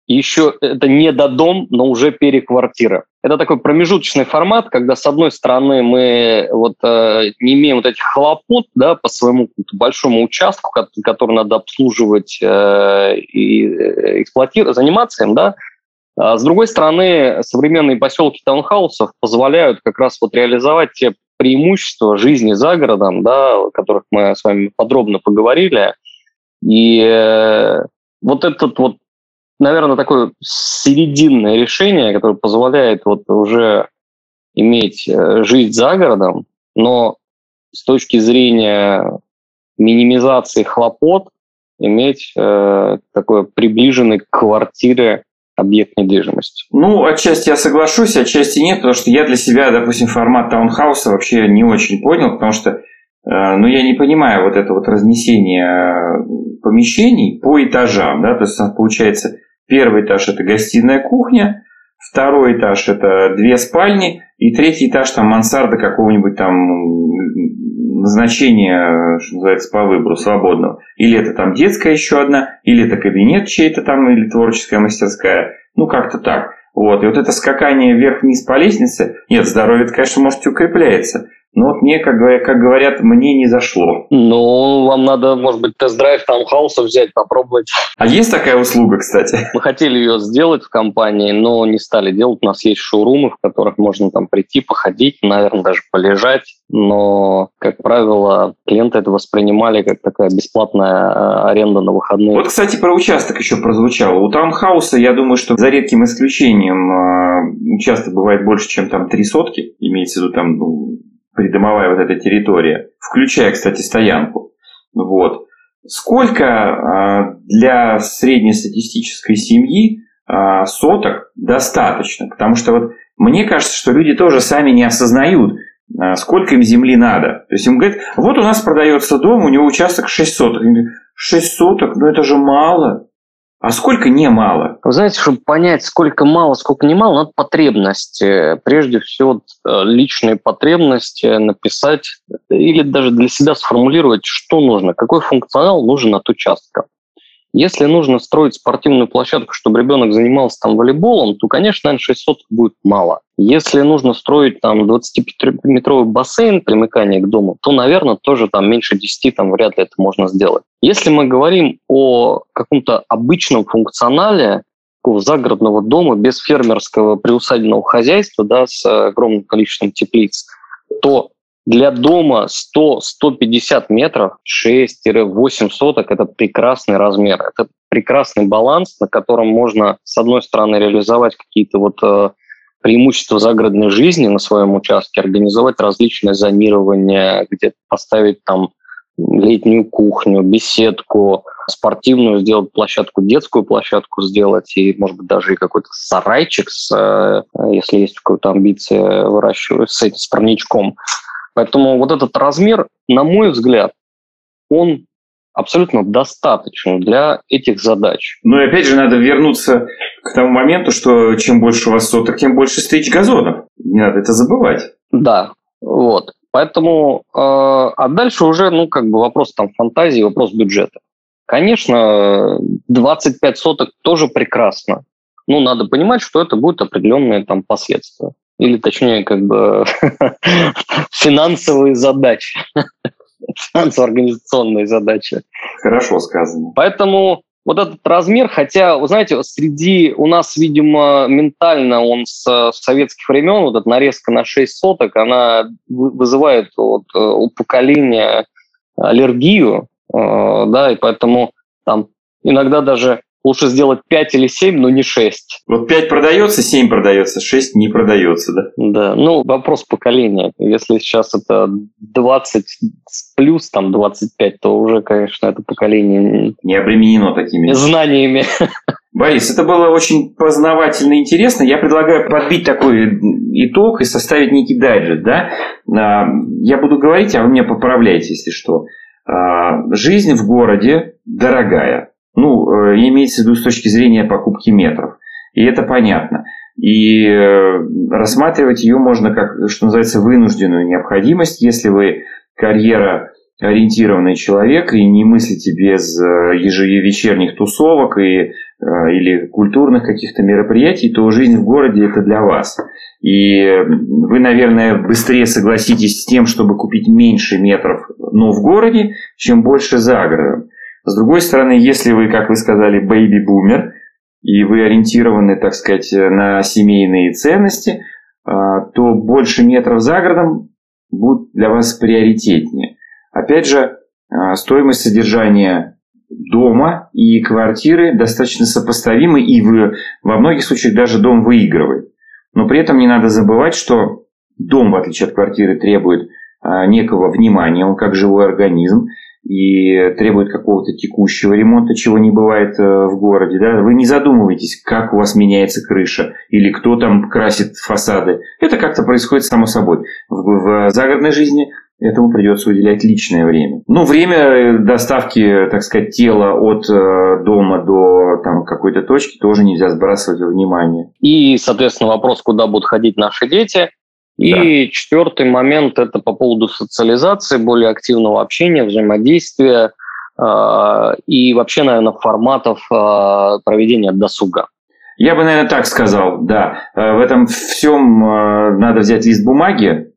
еще 0.08 0.54
это 0.62 0.88
не 0.88 1.12
до 1.12 1.28
дом, 1.28 1.66
но 1.70 1.84
уже 1.84 2.10
переквартира. 2.10 3.04
Это 3.22 3.36
такой 3.36 3.58
промежуточный 3.58 4.24
формат, 4.24 4.70
когда 4.70 4.96
с 4.96 5.04
одной 5.04 5.30
стороны 5.30 5.82
мы 5.82 6.48
вот 6.50 6.76
э, 6.82 7.32
не 7.40 7.54
имеем 7.54 7.76
вот 7.76 7.86
этих 7.86 8.02
хлопот, 8.02 8.66
да, 8.74 8.94
по 8.94 9.08
своему 9.08 9.50
большому 9.72 10.22
участку, 10.22 10.70
который 11.04 11.36
надо 11.36 11.56
обслуживать 11.56 12.38
э, 12.40 13.18
и 13.18 13.66
э, 13.66 14.22
эксплуатировать, 14.22 14.76
заниматься 14.76 15.24
им, 15.24 15.34
да. 15.34 15.56
А 16.16 16.38
с 16.38 16.42
другой 16.42 16.68
стороны, 16.68 17.42
современные 17.42 17.96
поселки 17.96 18.40
таунхаусов 18.44 19.10
позволяют 19.20 19.80
как 19.84 19.98
раз 19.98 20.16
вот 20.20 20.34
реализовать 20.34 20.92
те 20.94 21.14
преимущества 21.36 22.16
жизни 22.16 22.54
за 22.54 22.76
городом, 22.76 23.22
да, 23.22 23.56
о 23.56 23.70
которых 23.70 24.04
мы 24.10 24.34
с 24.34 24.42
вами 24.42 24.72
подробно 24.74 25.20
поговорили. 25.22 25.94
И 26.62 27.00
э, 27.00 27.82
вот 28.20 28.44
этот 28.44 28.78
вот 28.78 28.96
наверное, 29.58 29.96
такое 29.96 30.32
серединное 30.40 31.56
решение, 31.56 32.12
которое 32.12 32.34
позволяет 32.34 33.02
вот 33.04 33.22
уже 33.28 33.88
иметь 34.54 35.08
э, 35.08 35.42
жизнь 35.44 35.72
за 35.72 35.96
городом, 35.96 36.46
но 36.74 37.16
с 37.72 37.84
точки 37.84 38.18
зрения 38.18 39.18
минимизации 39.76 40.62
хлопот 40.62 41.28
иметь 41.78 42.32
э, 42.36 42.98
такой 43.12 43.46
приближенный 43.46 44.18
к 44.18 44.26
квартире 44.30 45.24
объект 45.54 45.92
недвижимости. 45.96 46.64
Ну, 46.70 47.04
отчасти 47.04 47.48
я 47.48 47.56
соглашусь, 47.56 48.16
отчасти 48.16 48.60
нет, 48.60 48.78
потому 48.78 48.94
что 48.94 49.10
я 49.10 49.24
для 49.24 49.36
себя, 49.36 49.70
допустим, 49.70 50.06
формат 50.06 50.50
таунхауса 50.50 51.10
вообще 51.10 51.48
не 51.48 51.64
очень 51.64 52.00
понял, 52.00 52.32
потому 52.32 52.52
что 52.52 52.82
э, 53.24 53.56
ну, 53.56 53.66
я 53.66 53.82
не 53.82 53.94
понимаю 53.94 54.44
вот 54.44 54.56
это 54.56 54.72
вот 54.72 54.88
разнесение 54.88 55.66
э, 55.66 56.60
помещений 56.62 57.40
по 57.40 57.62
этажам, 57.62 58.22
да, 58.22 58.34
то 58.34 58.42
есть 58.42 58.58
получается 58.76 59.38
Первый 59.68 60.06
этаж– 60.06 60.28
это 60.30 60.42
гостиная 60.42 61.00
кухня, 61.00 61.64
второй 61.98 62.58
этаж– 62.58 62.88
это 62.88 63.34
две 63.36 63.58
спальни, 63.58 64.22
и 64.38 64.54
третий 64.54 64.88
этаж– 64.88 65.10
там 65.12 65.26
мансарда 65.26 65.76
какого-нибудь 65.76 66.36
там 66.36 66.54
назначения, 68.00 69.18
что 69.18 69.36
называется, 69.36 69.70
по 69.70 69.84
выбору 69.84 70.16
свободного. 70.16 70.80
Или 70.96 71.18
это 71.18 71.34
там 71.34 71.52
детская 71.52 71.92
еще 71.92 72.22
одна, 72.22 72.60
или 72.62 72.86
это 72.86 72.96
кабинет 72.96 73.46
чей-то 73.46 73.82
там, 73.82 74.10
или 74.10 74.30
творческая 74.30 74.78
мастерская. 74.78 75.56
Ну, 75.74 75.86
как-то 75.86 76.18
так. 76.18 76.54
Вот. 76.74 77.02
И 77.02 77.06
вот 77.06 77.18
это 77.18 77.30
скакание 77.32 77.94
вверх-вниз 77.94 78.44
по 78.44 78.56
лестнице, 78.56 79.16
нет, 79.28 79.46
здоровье, 79.46 79.86
конечно, 79.88 80.22
может, 80.22 80.46
укрепляется. 80.46 81.28
Но 81.54 81.68
вот 81.68 81.82
мне, 81.82 81.98
как, 81.98 82.18
как 82.44 82.60
говорят, 82.60 83.00
мне 83.00 83.34
не 83.36 83.46
зашло. 83.46 84.06
Ну, 84.10 84.86
вам 84.86 85.04
надо, 85.04 85.34
может 85.34 85.60
быть, 85.60 85.76
тест-драйв 85.76 86.24
таунхауса 86.24 86.82
взять, 86.82 87.12
попробовать. 87.14 87.70
А 87.96 88.06
есть 88.06 88.30
такая 88.30 88.56
услуга, 88.56 88.98
кстати? 88.98 89.48
Мы 89.54 89.60
хотели 89.60 89.98
ее 89.98 90.20
сделать 90.20 90.62
в 90.62 90.68
компании, 90.68 91.32
но 91.32 91.66
не 91.66 91.78
стали 91.78 92.12
делать. 92.12 92.38
У 92.42 92.46
нас 92.46 92.64
есть 92.64 92.80
шоурумы, 92.80 93.30
в 93.30 93.36
которых 93.42 93.78
можно 93.78 94.10
там 94.10 94.28
прийти, 94.28 94.60
походить, 94.60 95.18
наверное, 95.22 95.62
даже 95.62 95.80
полежать. 95.90 96.42
Но, 96.70 97.48
как 97.58 97.78
правило, 97.82 98.54
клиенты 98.66 98.98
это 98.98 99.10
воспринимали 99.10 99.82
как 99.82 100.02
такая 100.02 100.28
бесплатная 100.28 101.10
э, 101.10 101.48
аренда 101.50 101.80
на 101.80 101.92
выходные. 101.92 102.36
Вот, 102.36 102.48
кстати, 102.48 102.76
про 102.76 102.94
участок 102.94 103.38
еще 103.38 103.56
прозвучало. 103.56 104.18
У 104.18 104.30
таунхауса, 104.30 104.98
я 104.98 105.14
думаю, 105.14 105.38
что 105.38 105.56
за 105.56 105.70
редким 105.70 106.04
исключением 106.04 106.90
э, 106.90 107.74
участок 107.74 108.12
бывает 108.12 108.44
больше, 108.44 108.68
чем 108.68 108.90
там 108.90 109.08
три 109.08 109.24
сотки. 109.24 109.74
Имеется 109.80 110.20
в 110.20 110.24
виду 110.24 110.34
там 110.34 110.58
ну, 110.58 110.98
придомовая 111.38 111.94
вот 111.94 112.00
эта 112.00 112.18
территория, 112.18 112.88
включая, 112.98 113.52
кстати, 113.52 113.80
стоянку. 113.80 114.50
Вот. 114.92 115.46
Сколько 115.86 116.44
а, 116.44 117.34
для 117.44 118.00
среднестатистической 118.00 119.36
семьи 119.36 120.00
а, 120.26 120.66
соток 120.66 121.30
достаточно? 121.36 122.26
Потому 122.28 122.56
что 122.56 122.72
вот 122.72 122.92
мне 123.16 123.44
кажется, 123.44 123.76
что 123.76 123.92
люди 123.92 124.16
тоже 124.16 124.40
сами 124.40 124.72
не 124.72 124.82
осознают, 124.82 125.52
а, 125.96 126.16
сколько 126.16 126.56
им 126.56 126.62
земли 126.62 126.96
надо. 126.96 127.44
То 127.48 127.54
есть 127.54 127.68
им 127.68 127.78
говорят, 127.78 127.98
вот 128.16 128.36
у 128.36 128.42
нас 128.42 128.60
продается 128.60 129.18
дом, 129.18 129.44
у 129.44 129.48
него 129.48 129.64
участок 129.64 130.08
6 130.08 130.34
соток. 130.34 130.62
6 131.14 131.56
соток, 131.56 131.94
ну 131.94 132.08
это 132.08 132.24
же 132.24 132.36
мало. 132.36 133.07
А 133.60 133.72
сколько 133.72 134.08
немало? 134.08 134.78
Вы 134.84 134.92
знаете, 134.92 135.20
чтобы 135.20 135.38
понять, 135.38 135.84
сколько 135.84 136.24
мало, 136.24 136.54
сколько 136.54 136.86
немало, 136.86 137.14
надо 137.14 137.30
потребности. 137.34 138.60
Прежде 138.64 139.00
всего, 139.00 139.42
э, 139.66 139.82
личные 139.84 140.36
потребности 140.36 141.26
написать 141.26 142.08
или 142.48 142.82
даже 142.82 143.10
для 143.10 143.28
себя 143.28 143.56
сформулировать, 143.56 144.24
что 144.24 144.60
нужно, 144.60 144.94
какой 144.94 145.20
функционал 145.20 145.84
нужен 145.84 146.14
от 146.14 146.28
участка. 146.28 146.84
Если 147.58 147.86
нужно 147.86 148.20
строить 148.20 148.54
спортивную 148.54 149.08
площадку, 149.08 149.52
чтобы 149.52 149.80
ребенок 149.80 150.12
занимался 150.12 150.60
там 150.60 150.76
волейболом, 150.76 151.34
то, 151.34 151.48
конечно, 151.48 151.88
наверное, 151.88 151.98
600 151.98 152.38
будет 152.50 152.74
мало. 152.84 153.18
Если 153.36 153.80
нужно 153.80 154.14
строить 154.14 154.60
там 154.60 154.88
25-метровый 154.88 156.04
бассейн 156.04 156.60
примыкания 156.60 157.20
к 157.20 157.28
дому, 157.28 157.56
то, 157.60 157.72
наверное, 157.72 158.14
тоже 158.14 158.46
там 158.46 158.70
меньше 158.70 158.96
10 158.96 159.34
там 159.34 159.50
вряд 159.50 159.76
ли 159.76 159.82
это 159.82 159.94
можно 159.98 160.28
сделать. 160.28 160.62
Если 160.82 161.10
мы 161.10 161.26
говорим 161.26 161.80
о 161.88 162.42
каком-то 162.52 163.02
обычном 163.08 163.64
функционале, 163.64 164.62
загородного 165.16 165.82
дома 165.82 166.14
без 166.14 166.38
фермерского 166.38 167.16
приусадебного 167.16 167.82
хозяйства, 167.82 168.44
да, 168.44 168.68
с 168.68 168.84
огромным 168.86 169.42
количеством 169.42 169.90
теплиц, 169.90 170.46
то 171.02 171.30
для 171.68 171.90
дома 171.90 172.46
100-150 172.74 173.86
метров 173.90 174.38
6-8 174.66 175.70
соток– 175.70 176.06
это 176.10 176.24
прекрасный 176.24 176.96
размер. 176.96 177.42
Это 177.42 177.68
прекрасный 177.90 178.46
баланс, 178.46 178.98
на 179.00 179.06
котором 179.06 179.48
можно, 179.48 179.98
с 180.02 180.16
одной 180.16 180.40
стороны, 180.40 180.76
реализовать 180.76 181.36
какие-то 181.36 181.78
вот 181.78 182.02
э, 182.02 182.30
преимущества 182.80 183.38
загородной 183.38 183.90
жизни 183.90 184.28
на 184.28 184.38
своем 184.38 184.74
участке, 184.76 185.20
организовать 185.20 185.78
различное 185.78 186.32
зонирование, 186.32 187.46
где 187.50 187.74
поставить 187.86 188.42
там 188.44 188.70
летнюю 189.18 189.84
кухню, 189.84 190.40
беседку, 190.40 191.44
спортивную 191.68 192.38
сделать 192.38 192.72
площадку, 192.72 193.20
детскую 193.20 193.64
площадку 193.64 194.22
сделать, 194.22 194.74
и, 194.74 194.94
может 194.96 195.18
быть, 195.18 195.26
даже 195.26 195.52
и 195.52 195.56
какой-то 195.56 195.88
сарайчик, 195.92 196.70
с, 196.70 196.90
э, 196.96 197.42
если 197.74 197.98
есть 197.98 198.18
какая-то 198.20 198.52
амбиция 198.52 199.26
выращивать 199.26 199.90
с 199.90 200.00
с 200.00 200.26
парничком. 200.28 200.96
Поэтому 201.58 201.98
вот 201.98 202.12
этот 202.12 202.36
размер, 202.36 202.86
на 203.08 203.24
мой 203.24 203.50
взгляд, 203.50 203.90
он 204.70 205.06
абсолютно 205.52 206.04
достаточен 206.04 207.00
для 207.00 207.40
этих 207.48 207.80
задач. 207.80 208.38
Но 208.44 208.62
и 208.62 208.68
опять 208.68 208.86
же 208.86 208.94
надо 208.94 209.16
вернуться 209.16 209.88
к 210.22 210.34
тому 210.36 210.50
моменту, 210.50 210.92
что 210.92 211.34
чем 211.34 211.60
больше 211.60 211.88
у 211.88 211.92
вас 211.94 212.08
соток, 212.08 212.36
тем 212.36 212.54
больше 212.54 212.80
стричь 212.80 213.10
газонов. 213.10 213.64
Не 213.76 213.98
надо 213.98 214.20
это 214.20 214.32
забывать. 214.34 214.82
Да, 215.10 215.50
вот. 215.80 216.30
Поэтому, 216.52 217.24
э, 217.34 217.40
а 217.40 218.08
дальше 218.08 218.44
уже, 218.44 218.70
ну, 218.70 218.86
как 218.86 219.10
бы 219.10 219.18
вопрос 219.18 219.52
там 219.52 219.70
фантазии, 219.70 220.22
вопрос 220.22 220.52
бюджета. 220.52 221.00
Конечно, 221.44 222.60
25 222.86 223.58
соток 223.58 223.90
тоже 224.02 224.28
прекрасно. 224.28 225.02
Ну, 225.48 225.58
надо 225.58 225.86
понимать, 225.86 226.22
что 226.22 226.40
это 226.40 226.54
будут 226.54 226.82
определенные 226.82 227.44
там 227.44 227.64
последствия 227.64 228.30
или 228.58 228.76
точнее 228.76 229.24
как 229.24 229.42
бы 229.46 229.84
финансовые 231.12 231.94
задачи, 231.94 232.58
финансово-организационные 233.72 234.86
задачи. 234.86 235.42
Хорошо 235.80 236.20
сказано. 236.20 236.72
Поэтому 236.74 237.42
вот 237.64 237.78
этот 237.78 238.00
размер, 238.04 238.48
хотя, 238.48 238.96
вы 238.96 239.08
знаете, 239.08 239.42
среди 239.42 240.14
у 240.16 240.26
нас, 240.26 240.56
видимо, 240.56 241.26
ментально 241.28 242.02
он 242.02 242.24
с 242.24 242.72
советских 242.72 243.28
времен, 243.28 243.64
вот 243.64 243.76
эта 243.76 243.88
нарезка 243.88 244.32
на 244.32 244.44
6 244.44 244.74
соток, 244.74 245.14
она 245.16 245.68
вызывает 245.86 246.70
вот, 246.78 247.02
э, 247.14 247.18
у 247.18 247.50
поколения 247.50 248.46
аллергию, 248.96 249.88
э, 250.14 250.16
да, 250.16 250.92
и 250.92 250.96
поэтому 250.96 251.52
там 251.84 252.08
иногда 252.42 252.80
даже 252.80 253.20
лучше 253.44 253.66
сделать 253.66 254.00
5 254.08 254.34
или 254.34 254.46
7, 254.46 254.76
но 254.76 254.90
не 254.90 255.02
6. 255.02 255.64
Вот 255.66 255.88
5 255.88 256.08
продается, 256.08 256.62
7 256.62 256.88
продается, 256.88 257.40
6 257.40 257.74
не 257.74 257.88
продается, 257.88 258.52
да? 258.52 258.62
Да, 258.76 259.14
ну 259.14 259.42
вопрос 259.44 259.84
поколения. 259.84 260.52
Если 260.58 260.98
сейчас 260.98 261.34
это 261.34 261.68
20 262.00 262.64
плюс, 263.36 263.70
там 263.70 263.92
25, 263.92 264.60
то 264.60 264.78
уже, 264.78 265.02
конечно, 265.02 265.46
это 265.46 265.62
поколение... 265.62 266.54
Не 266.62 266.76
обременено 266.76 267.34
такими... 267.34 267.72
Знаниями. 267.72 268.44
Борис, 269.12 269.50
это 269.50 269.64
было 269.64 269.88
очень 269.88 270.34
познавательно 270.34 271.14
и 271.14 271.20
интересно. 271.20 271.64
Я 271.64 271.78
предлагаю 271.78 272.30
подбить 272.30 272.64
такой 272.64 273.18
итог 273.52 274.00
и 274.00 274.04
составить 274.04 274.52
некий 274.52 274.78
дайджест. 274.78 275.22
Да? 275.24 275.50
А, 275.92 276.26
я 276.60 276.78
буду 276.78 276.98
говорить, 276.98 277.34
а 277.34 277.42
вы 277.42 277.48
меня 277.48 277.64
поправляете, 277.64 278.28
если 278.30 278.50
что. 278.50 278.84
А, 279.26 279.82
жизнь 279.92 280.34
в 280.34 280.46
городе 280.46 281.14
дорогая 281.24 282.07
ну, 282.38 282.70
э, 282.70 282.96
имеется 283.08 283.42
в 283.42 283.44
виду 283.44 283.56
с 283.56 283.62
точки 283.62 283.88
зрения 283.88 284.24
покупки 284.24 284.70
метров. 284.70 285.18
И 285.54 285.64
это 285.64 285.82
понятно. 285.82 286.44
И 286.80 287.26
э, 287.26 287.80
рассматривать 288.10 288.84
ее 288.84 288.96
можно 288.98 289.34
как, 289.34 289.68
что 289.68 289.86
называется, 289.86 290.20
вынужденную 290.20 290.86
необходимость, 290.86 291.60
если 291.62 291.88
вы 291.88 292.24
карьера 292.54 293.32
ориентированный 293.60 294.36
человек 294.36 294.94
и 294.94 295.04
не 295.04 295.24
мыслите 295.24 295.74
без 295.74 296.16
э, 296.16 296.58
ежевечерних 296.58 297.56
тусовок 297.56 298.16
и, 298.18 298.52
или 298.80 299.48
культурных 299.48 300.04
каких-то 300.04 300.44
мероприятий, 300.44 301.12
то 301.12 301.28
жизнь 301.32 301.56
в 301.56 301.64
городе 301.64 302.04
это 302.04 302.22
для 302.22 302.40
вас. 302.40 302.78
И 303.20 303.66
вы, 303.84 304.38
наверное, 304.38 305.02
быстрее 305.02 305.46
согласитесь 305.46 306.22
с 306.22 306.24
тем, 306.24 306.46
чтобы 306.46 306.76
купить 306.76 307.08
меньше 307.08 307.58
метров, 307.58 308.02
но 308.30 308.52
в 308.52 308.62
городе, 308.62 309.14
чем 309.36 309.64
больше 309.64 309.98
за 309.98 310.28
городом. 310.28 310.68
С 311.08 311.16
другой 311.16 311.40
стороны, 311.40 311.72
если 311.72 312.12
вы, 312.12 312.28
как 312.28 312.50
вы 312.50 312.56
сказали, 312.56 313.00
бэйби-бумер, 313.00 313.94
и 314.42 314.62
вы 314.64 314.84
ориентированы, 314.84 315.56
так 315.56 315.72
сказать, 315.72 316.10
на 316.12 316.62
семейные 316.62 317.32
ценности, 317.32 318.04
а, 318.44 318.82
то 318.94 319.14
больше 319.14 319.64
метров 319.64 320.00
за 320.00 320.20
городом 320.20 320.68
будет 321.10 321.50
для 321.52 321.70
вас 321.70 321.94
приоритетнее. 321.94 322.96
Опять 323.32 323.66
же, 323.66 323.98
а, 324.30 324.54
стоимость 324.54 325.00
содержания 325.00 325.98
дома 326.28 327.08
и 327.14 327.40
квартиры 327.40 328.16
достаточно 328.16 328.66
сопоставимы, 328.66 329.42
и 329.42 329.62
вы, 329.62 329.94
во 330.22 330.38
многих 330.38 330.62
случаях 330.62 330.94
даже 330.94 331.20
дом 331.20 331.42
выигрывает. 331.42 332.10
Но 332.52 332.68
при 332.68 332.80
этом 332.80 332.98
не 332.98 333.06
надо 333.06 333.30
забывать, 333.30 333.74
что 333.74 334.24
дом, 334.58 334.92
в 334.92 334.96
отличие 334.96 335.28
от 335.28 335.34
квартиры, 335.34 335.78
требует 335.78 336.28
а, 336.60 336.86
некого 336.86 337.30
внимания, 337.30 337.86
он 337.86 337.96
как 337.96 338.14
живой 338.14 338.44
организм, 338.44 339.06
и 339.48 340.14
требует 340.18 340.52
какого-то 340.52 340.92
текущего 340.92 341.54
ремонта, 341.54 341.94
чего 341.94 342.18
не 342.18 342.30
бывает 342.30 342.78
э, 342.78 342.82
в 342.82 343.18
городе, 343.18 343.58
да, 343.58 343.80
вы 343.80 343.94
не 343.94 344.04
задумываетесь, 344.04 344.82
как 344.84 345.14
у 345.14 345.16
вас 345.16 345.34
меняется 345.34 345.80
крыша 345.86 346.34
или 346.50 346.70
кто 346.70 346.96
там 346.96 347.30
красит 347.30 347.76
фасады. 347.76 348.42
Это 348.60 348.76
как-то 348.76 349.04
происходит 349.04 349.44
само 349.44 349.64
собой. 349.64 350.04
В, 350.28 350.34
в 350.34 350.90
загородной 350.90 351.32
жизни 351.32 351.72
этому 351.98 352.30
придется 352.30 352.68
уделять 352.68 353.02
личное 353.04 353.46
время. 353.46 353.82
Ну, 353.88 354.04
время 354.04 354.36
э, 354.36 354.78
доставки, 354.80 355.66
так 355.70 355.82
сказать, 355.82 356.10
тела 356.10 356.52
от 356.52 356.84
э, 356.90 357.42
дома 357.42 357.84
до 357.86 358.42
там, 358.44 358.64
какой-то 358.64 359.00
точки 359.00 359.38
тоже 359.38 359.64
нельзя 359.64 359.88
сбрасывать 359.88 360.40
внимание. 360.40 361.10
И, 361.20 361.56
соответственно, 361.56 362.10
вопрос, 362.10 362.42
куда 362.42 362.66
будут 362.66 362.84
ходить 362.84 363.16
наши 363.16 363.48
дети. 363.48 363.88
И 364.38 364.86
да. 364.86 364.92
четвертый 364.92 365.50
момент– 365.50 365.98
это 366.00 366.20
по 366.20 366.32
поводу 366.32 366.68
социализации, 366.68 367.58
более 367.58 367.90
активного 367.90 368.40
общения, 368.40 368.84
взаимодействия 368.84 369.90
э, 370.40 371.14
и 371.26 371.52
вообще, 371.54 371.82
наверное, 371.82 372.12
форматов 372.12 372.80
э, 372.90 373.58
проведения 373.64 374.12
досуга. 374.12 374.68
Я 375.16 375.34
бы, 375.34 375.42
наверное, 375.42 375.68
так 375.68 375.86
сказал, 375.86 376.38
да. 376.42 376.84
Э, 376.94 377.16
в 377.16 377.20
этом 377.20 377.48
всем 377.48 378.20
надо 378.78 379.00
взять 379.00 379.26
лист 379.26 379.44
бумаги, 379.44 380.12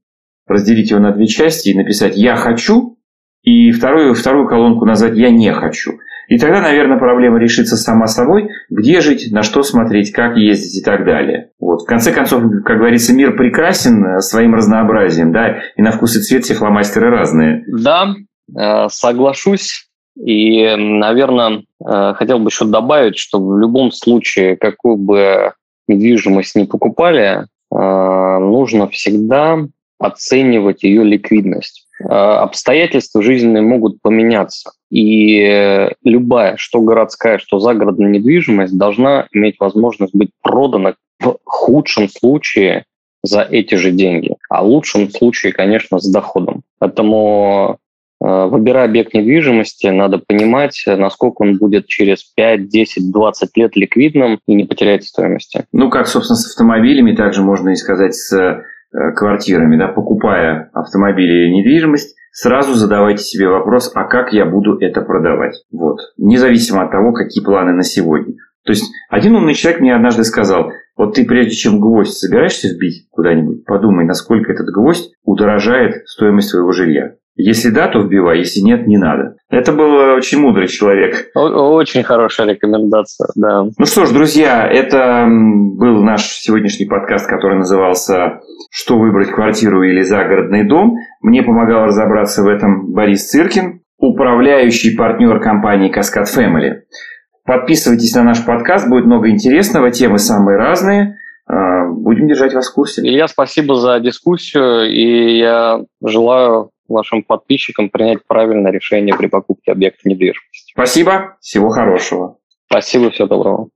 разделить 0.45 0.91
его 0.91 0.99
на 0.99 1.11
две 1.11 1.25
части 1.25 1.69
и 1.69 1.77
написать 1.77 2.15
«я 2.15 2.35
хочу», 2.35 2.99
и 3.41 3.71
вторую, 3.71 4.13
вторую 4.13 4.47
колонку 4.47 4.85
назвать 4.85 5.17
«я 5.17 5.31
не 5.31 5.51
хочу». 5.51 5.93
И 6.31 6.37
тогда, 6.37 6.61
наверное, 6.61 6.97
проблема 6.97 7.39
решится 7.39 7.75
сама 7.75 8.07
собой, 8.07 8.47
где 8.69 9.01
жить, 9.01 9.33
на 9.33 9.43
что 9.43 9.63
смотреть, 9.63 10.13
как 10.13 10.37
ездить 10.37 10.77
и 10.77 10.81
так 10.81 11.03
далее. 11.03 11.49
Вот. 11.59 11.81
В 11.81 11.85
конце 11.85 12.13
концов, 12.13 12.43
как 12.63 12.77
говорится, 12.77 13.13
мир 13.13 13.35
прекрасен 13.35 14.01
э, 14.01 14.21
своим 14.21 14.55
разнообразием, 14.55 15.33
да, 15.33 15.57
и 15.75 15.81
на 15.81 15.91
вкус 15.91 16.15
и 16.15 16.21
цвет 16.21 16.45
все 16.45 16.53
фломастеры 16.53 17.09
разные. 17.09 17.65
Да, 17.67 18.13
э, 18.57 18.87
соглашусь. 18.87 19.89
И, 20.15 20.73
наверное, 20.77 21.63
э, 21.85 22.13
хотел 22.15 22.39
бы 22.39 22.47
еще 22.47 22.63
добавить, 22.63 23.17
что 23.17 23.45
в 23.45 23.59
любом 23.59 23.91
случае, 23.91 24.55
какую 24.55 24.95
бы 24.95 25.51
недвижимость 25.89 26.55
не 26.55 26.63
покупали, 26.63 27.45
нужно 27.69 28.87
всегда 28.87 29.57
оценивать 29.99 30.83
ее 30.83 31.03
ликвидность. 31.03 31.80
Обстоятельства 32.03 33.21
жизненные 33.21 33.61
могут 33.61 34.01
поменяться. 34.01 34.71
И 34.89 35.89
любая, 36.03 36.55
что 36.57 36.81
городская, 36.81 37.37
что 37.37 37.59
загородная 37.59 38.09
недвижимость, 38.09 38.77
должна 38.77 39.27
иметь 39.31 39.55
возможность 39.59 40.15
быть 40.15 40.31
продана 40.41 40.95
в 41.19 41.37
худшем 41.45 42.09
случае 42.09 42.85
за 43.23 43.41
эти 43.41 43.75
же 43.75 43.91
деньги, 43.91 44.35
а 44.49 44.63
в 44.63 44.67
лучшем 44.67 45.09
случае, 45.09 45.53
конечно, 45.53 45.99
с 45.99 46.11
доходом. 46.11 46.63
Поэтому 46.79 47.77
э, 48.23 48.45
Выбирая 48.47 48.85
объект 48.85 49.13
недвижимости, 49.13 49.87
надо 49.87 50.19
понимать, 50.19 50.83
насколько 50.87 51.43
он 51.43 51.57
будет 51.57 51.87
через 51.87 52.23
5, 52.23 52.67
10, 52.67 53.11
20 53.11 53.57
лет 53.57 53.75
ликвидным 53.75 54.39
и 54.47 54.53
не 54.53 54.65
потеряет 54.65 55.03
стоимости. 55.03 55.65
Ну, 55.71 55.89
как, 55.89 56.07
собственно, 56.07 56.37
с 56.37 56.49
автомобилями, 56.49 57.15
также 57.15 57.41
можно 57.41 57.69
и 57.69 57.75
сказать 57.75 58.15
с 58.15 58.33
э, 58.33 58.63
квартирами. 58.91 59.77
Да? 59.77 59.87
Покупая 59.87 60.69
автомобили 60.73 61.45
или 61.45 61.51
недвижимость, 61.51 62.15
сразу 62.31 62.73
задавайте 62.73 63.23
себе 63.23 63.47
вопрос, 63.47 63.91
а 63.95 64.05
как 64.05 64.33
я 64.33 64.45
буду 64.45 64.77
это 64.79 65.01
продавать? 65.01 65.63
Вот. 65.71 65.99
Независимо 66.17 66.83
от 66.83 66.91
того, 66.91 67.13
какие 67.13 67.43
планы 67.43 67.73
на 67.73 67.83
сегодня. 67.83 68.35
То 68.63 68.73
есть 68.73 68.91
один 69.09 69.35
умный 69.35 69.55
человек 69.55 69.81
мне 69.81 69.95
однажды 69.95 70.23
сказал, 70.23 70.71
вот 70.95 71.15
ты 71.15 71.25
прежде 71.25 71.55
чем 71.55 71.79
гвоздь 71.79 72.13
собираешься 72.13 72.67
сбить 72.67 73.07
куда-нибудь, 73.09 73.65
подумай, 73.65 74.05
насколько 74.05 74.51
этот 74.51 74.67
гвоздь 74.67 75.13
удорожает 75.23 76.07
стоимость 76.07 76.51
твоего 76.51 76.71
жилья. 76.71 77.15
Если 77.35 77.69
да, 77.69 77.87
то 77.87 78.01
вбивай, 78.01 78.39
если 78.39 78.59
нет, 78.59 78.87
не 78.87 78.97
надо. 78.97 79.35
Это 79.49 79.71
был 79.71 80.15
очень 80.15 80.39
мудрый 80.39 80.67
человек. 80.67 81.29
Очень 81.33 82.03
хорошая 82.03 82.47
рекомендация, 82.47 83.29
да. 83.35 83.63
Ну 83.63 83.85
что 83.85 84.05
ж, 84.05 84.11
друзья, 84.11 84.67
это 84.67 85.27
был 85.27 86.03
наш 86.03 86.23
сегодняшний 86.23 86.85
подкаст, 86.87 87.27
который 87.29 87.57
назывался 87.57 88.41
«Что 88.69 88.97
выбрать, 88.97 89.31
квартиру 89.31 89.83
или 89.83 90.01
загородный 90.01 90.67
дом?». 90.67 90.95
Мне 91.21 91.41
помогал 91.43 91.85
разобраться 91.85 92.43
в 92.43 92.47
этом 92.47 92.91
Борис 92.91 93.29
Циркин, 93.29 93.81
управляющий 93.97 94.95
партнер 94.95 95.39
компании 95.39 95.89
«Каскад 95.89 96.27
Family. 96.27 96.81
Подписывайтесь 97.45 98.13
на 98.15 98.23
наш 98.23 98.45
подкаст, 98.45 98.89
будет 98.89 99.05
много 99.05 99.29
интересного, 99.29 99.89
темы 99.89 100.19
самые 100.19 100.57
разные. 100.57 101.17
А, 101.47 101.87
будем 101.87 102.27
держать 102.27 102.53
вас 102.53 102.69
в 102.69 102.73
курсе. 102.73 103.01
Илья, 103.01 103.27
спасибо 103.27 103.75
за 103.75 103.99
дискуссию, 103.99 104.89
и 104.91 105.37
я 105.37 105.81
желаю 106.03 106.70
вашим 106.91 107.23
подписчикам 107.23 107.89
принять 107.89 108.25
правильное 108.27 108.71
решение 108.71 109.15
при 109.15 109.27
покупке 109.27 109.71
объекта 109.71 110.07
недвижимости. 110.07 110.71
Спасибо, 110.73 111.37
всего 111.41 111.69
хорошего. 111.69 112.37
Спасибо, 112.67 113.11
всего 113.11 113.27
доброго. 113.27 113.69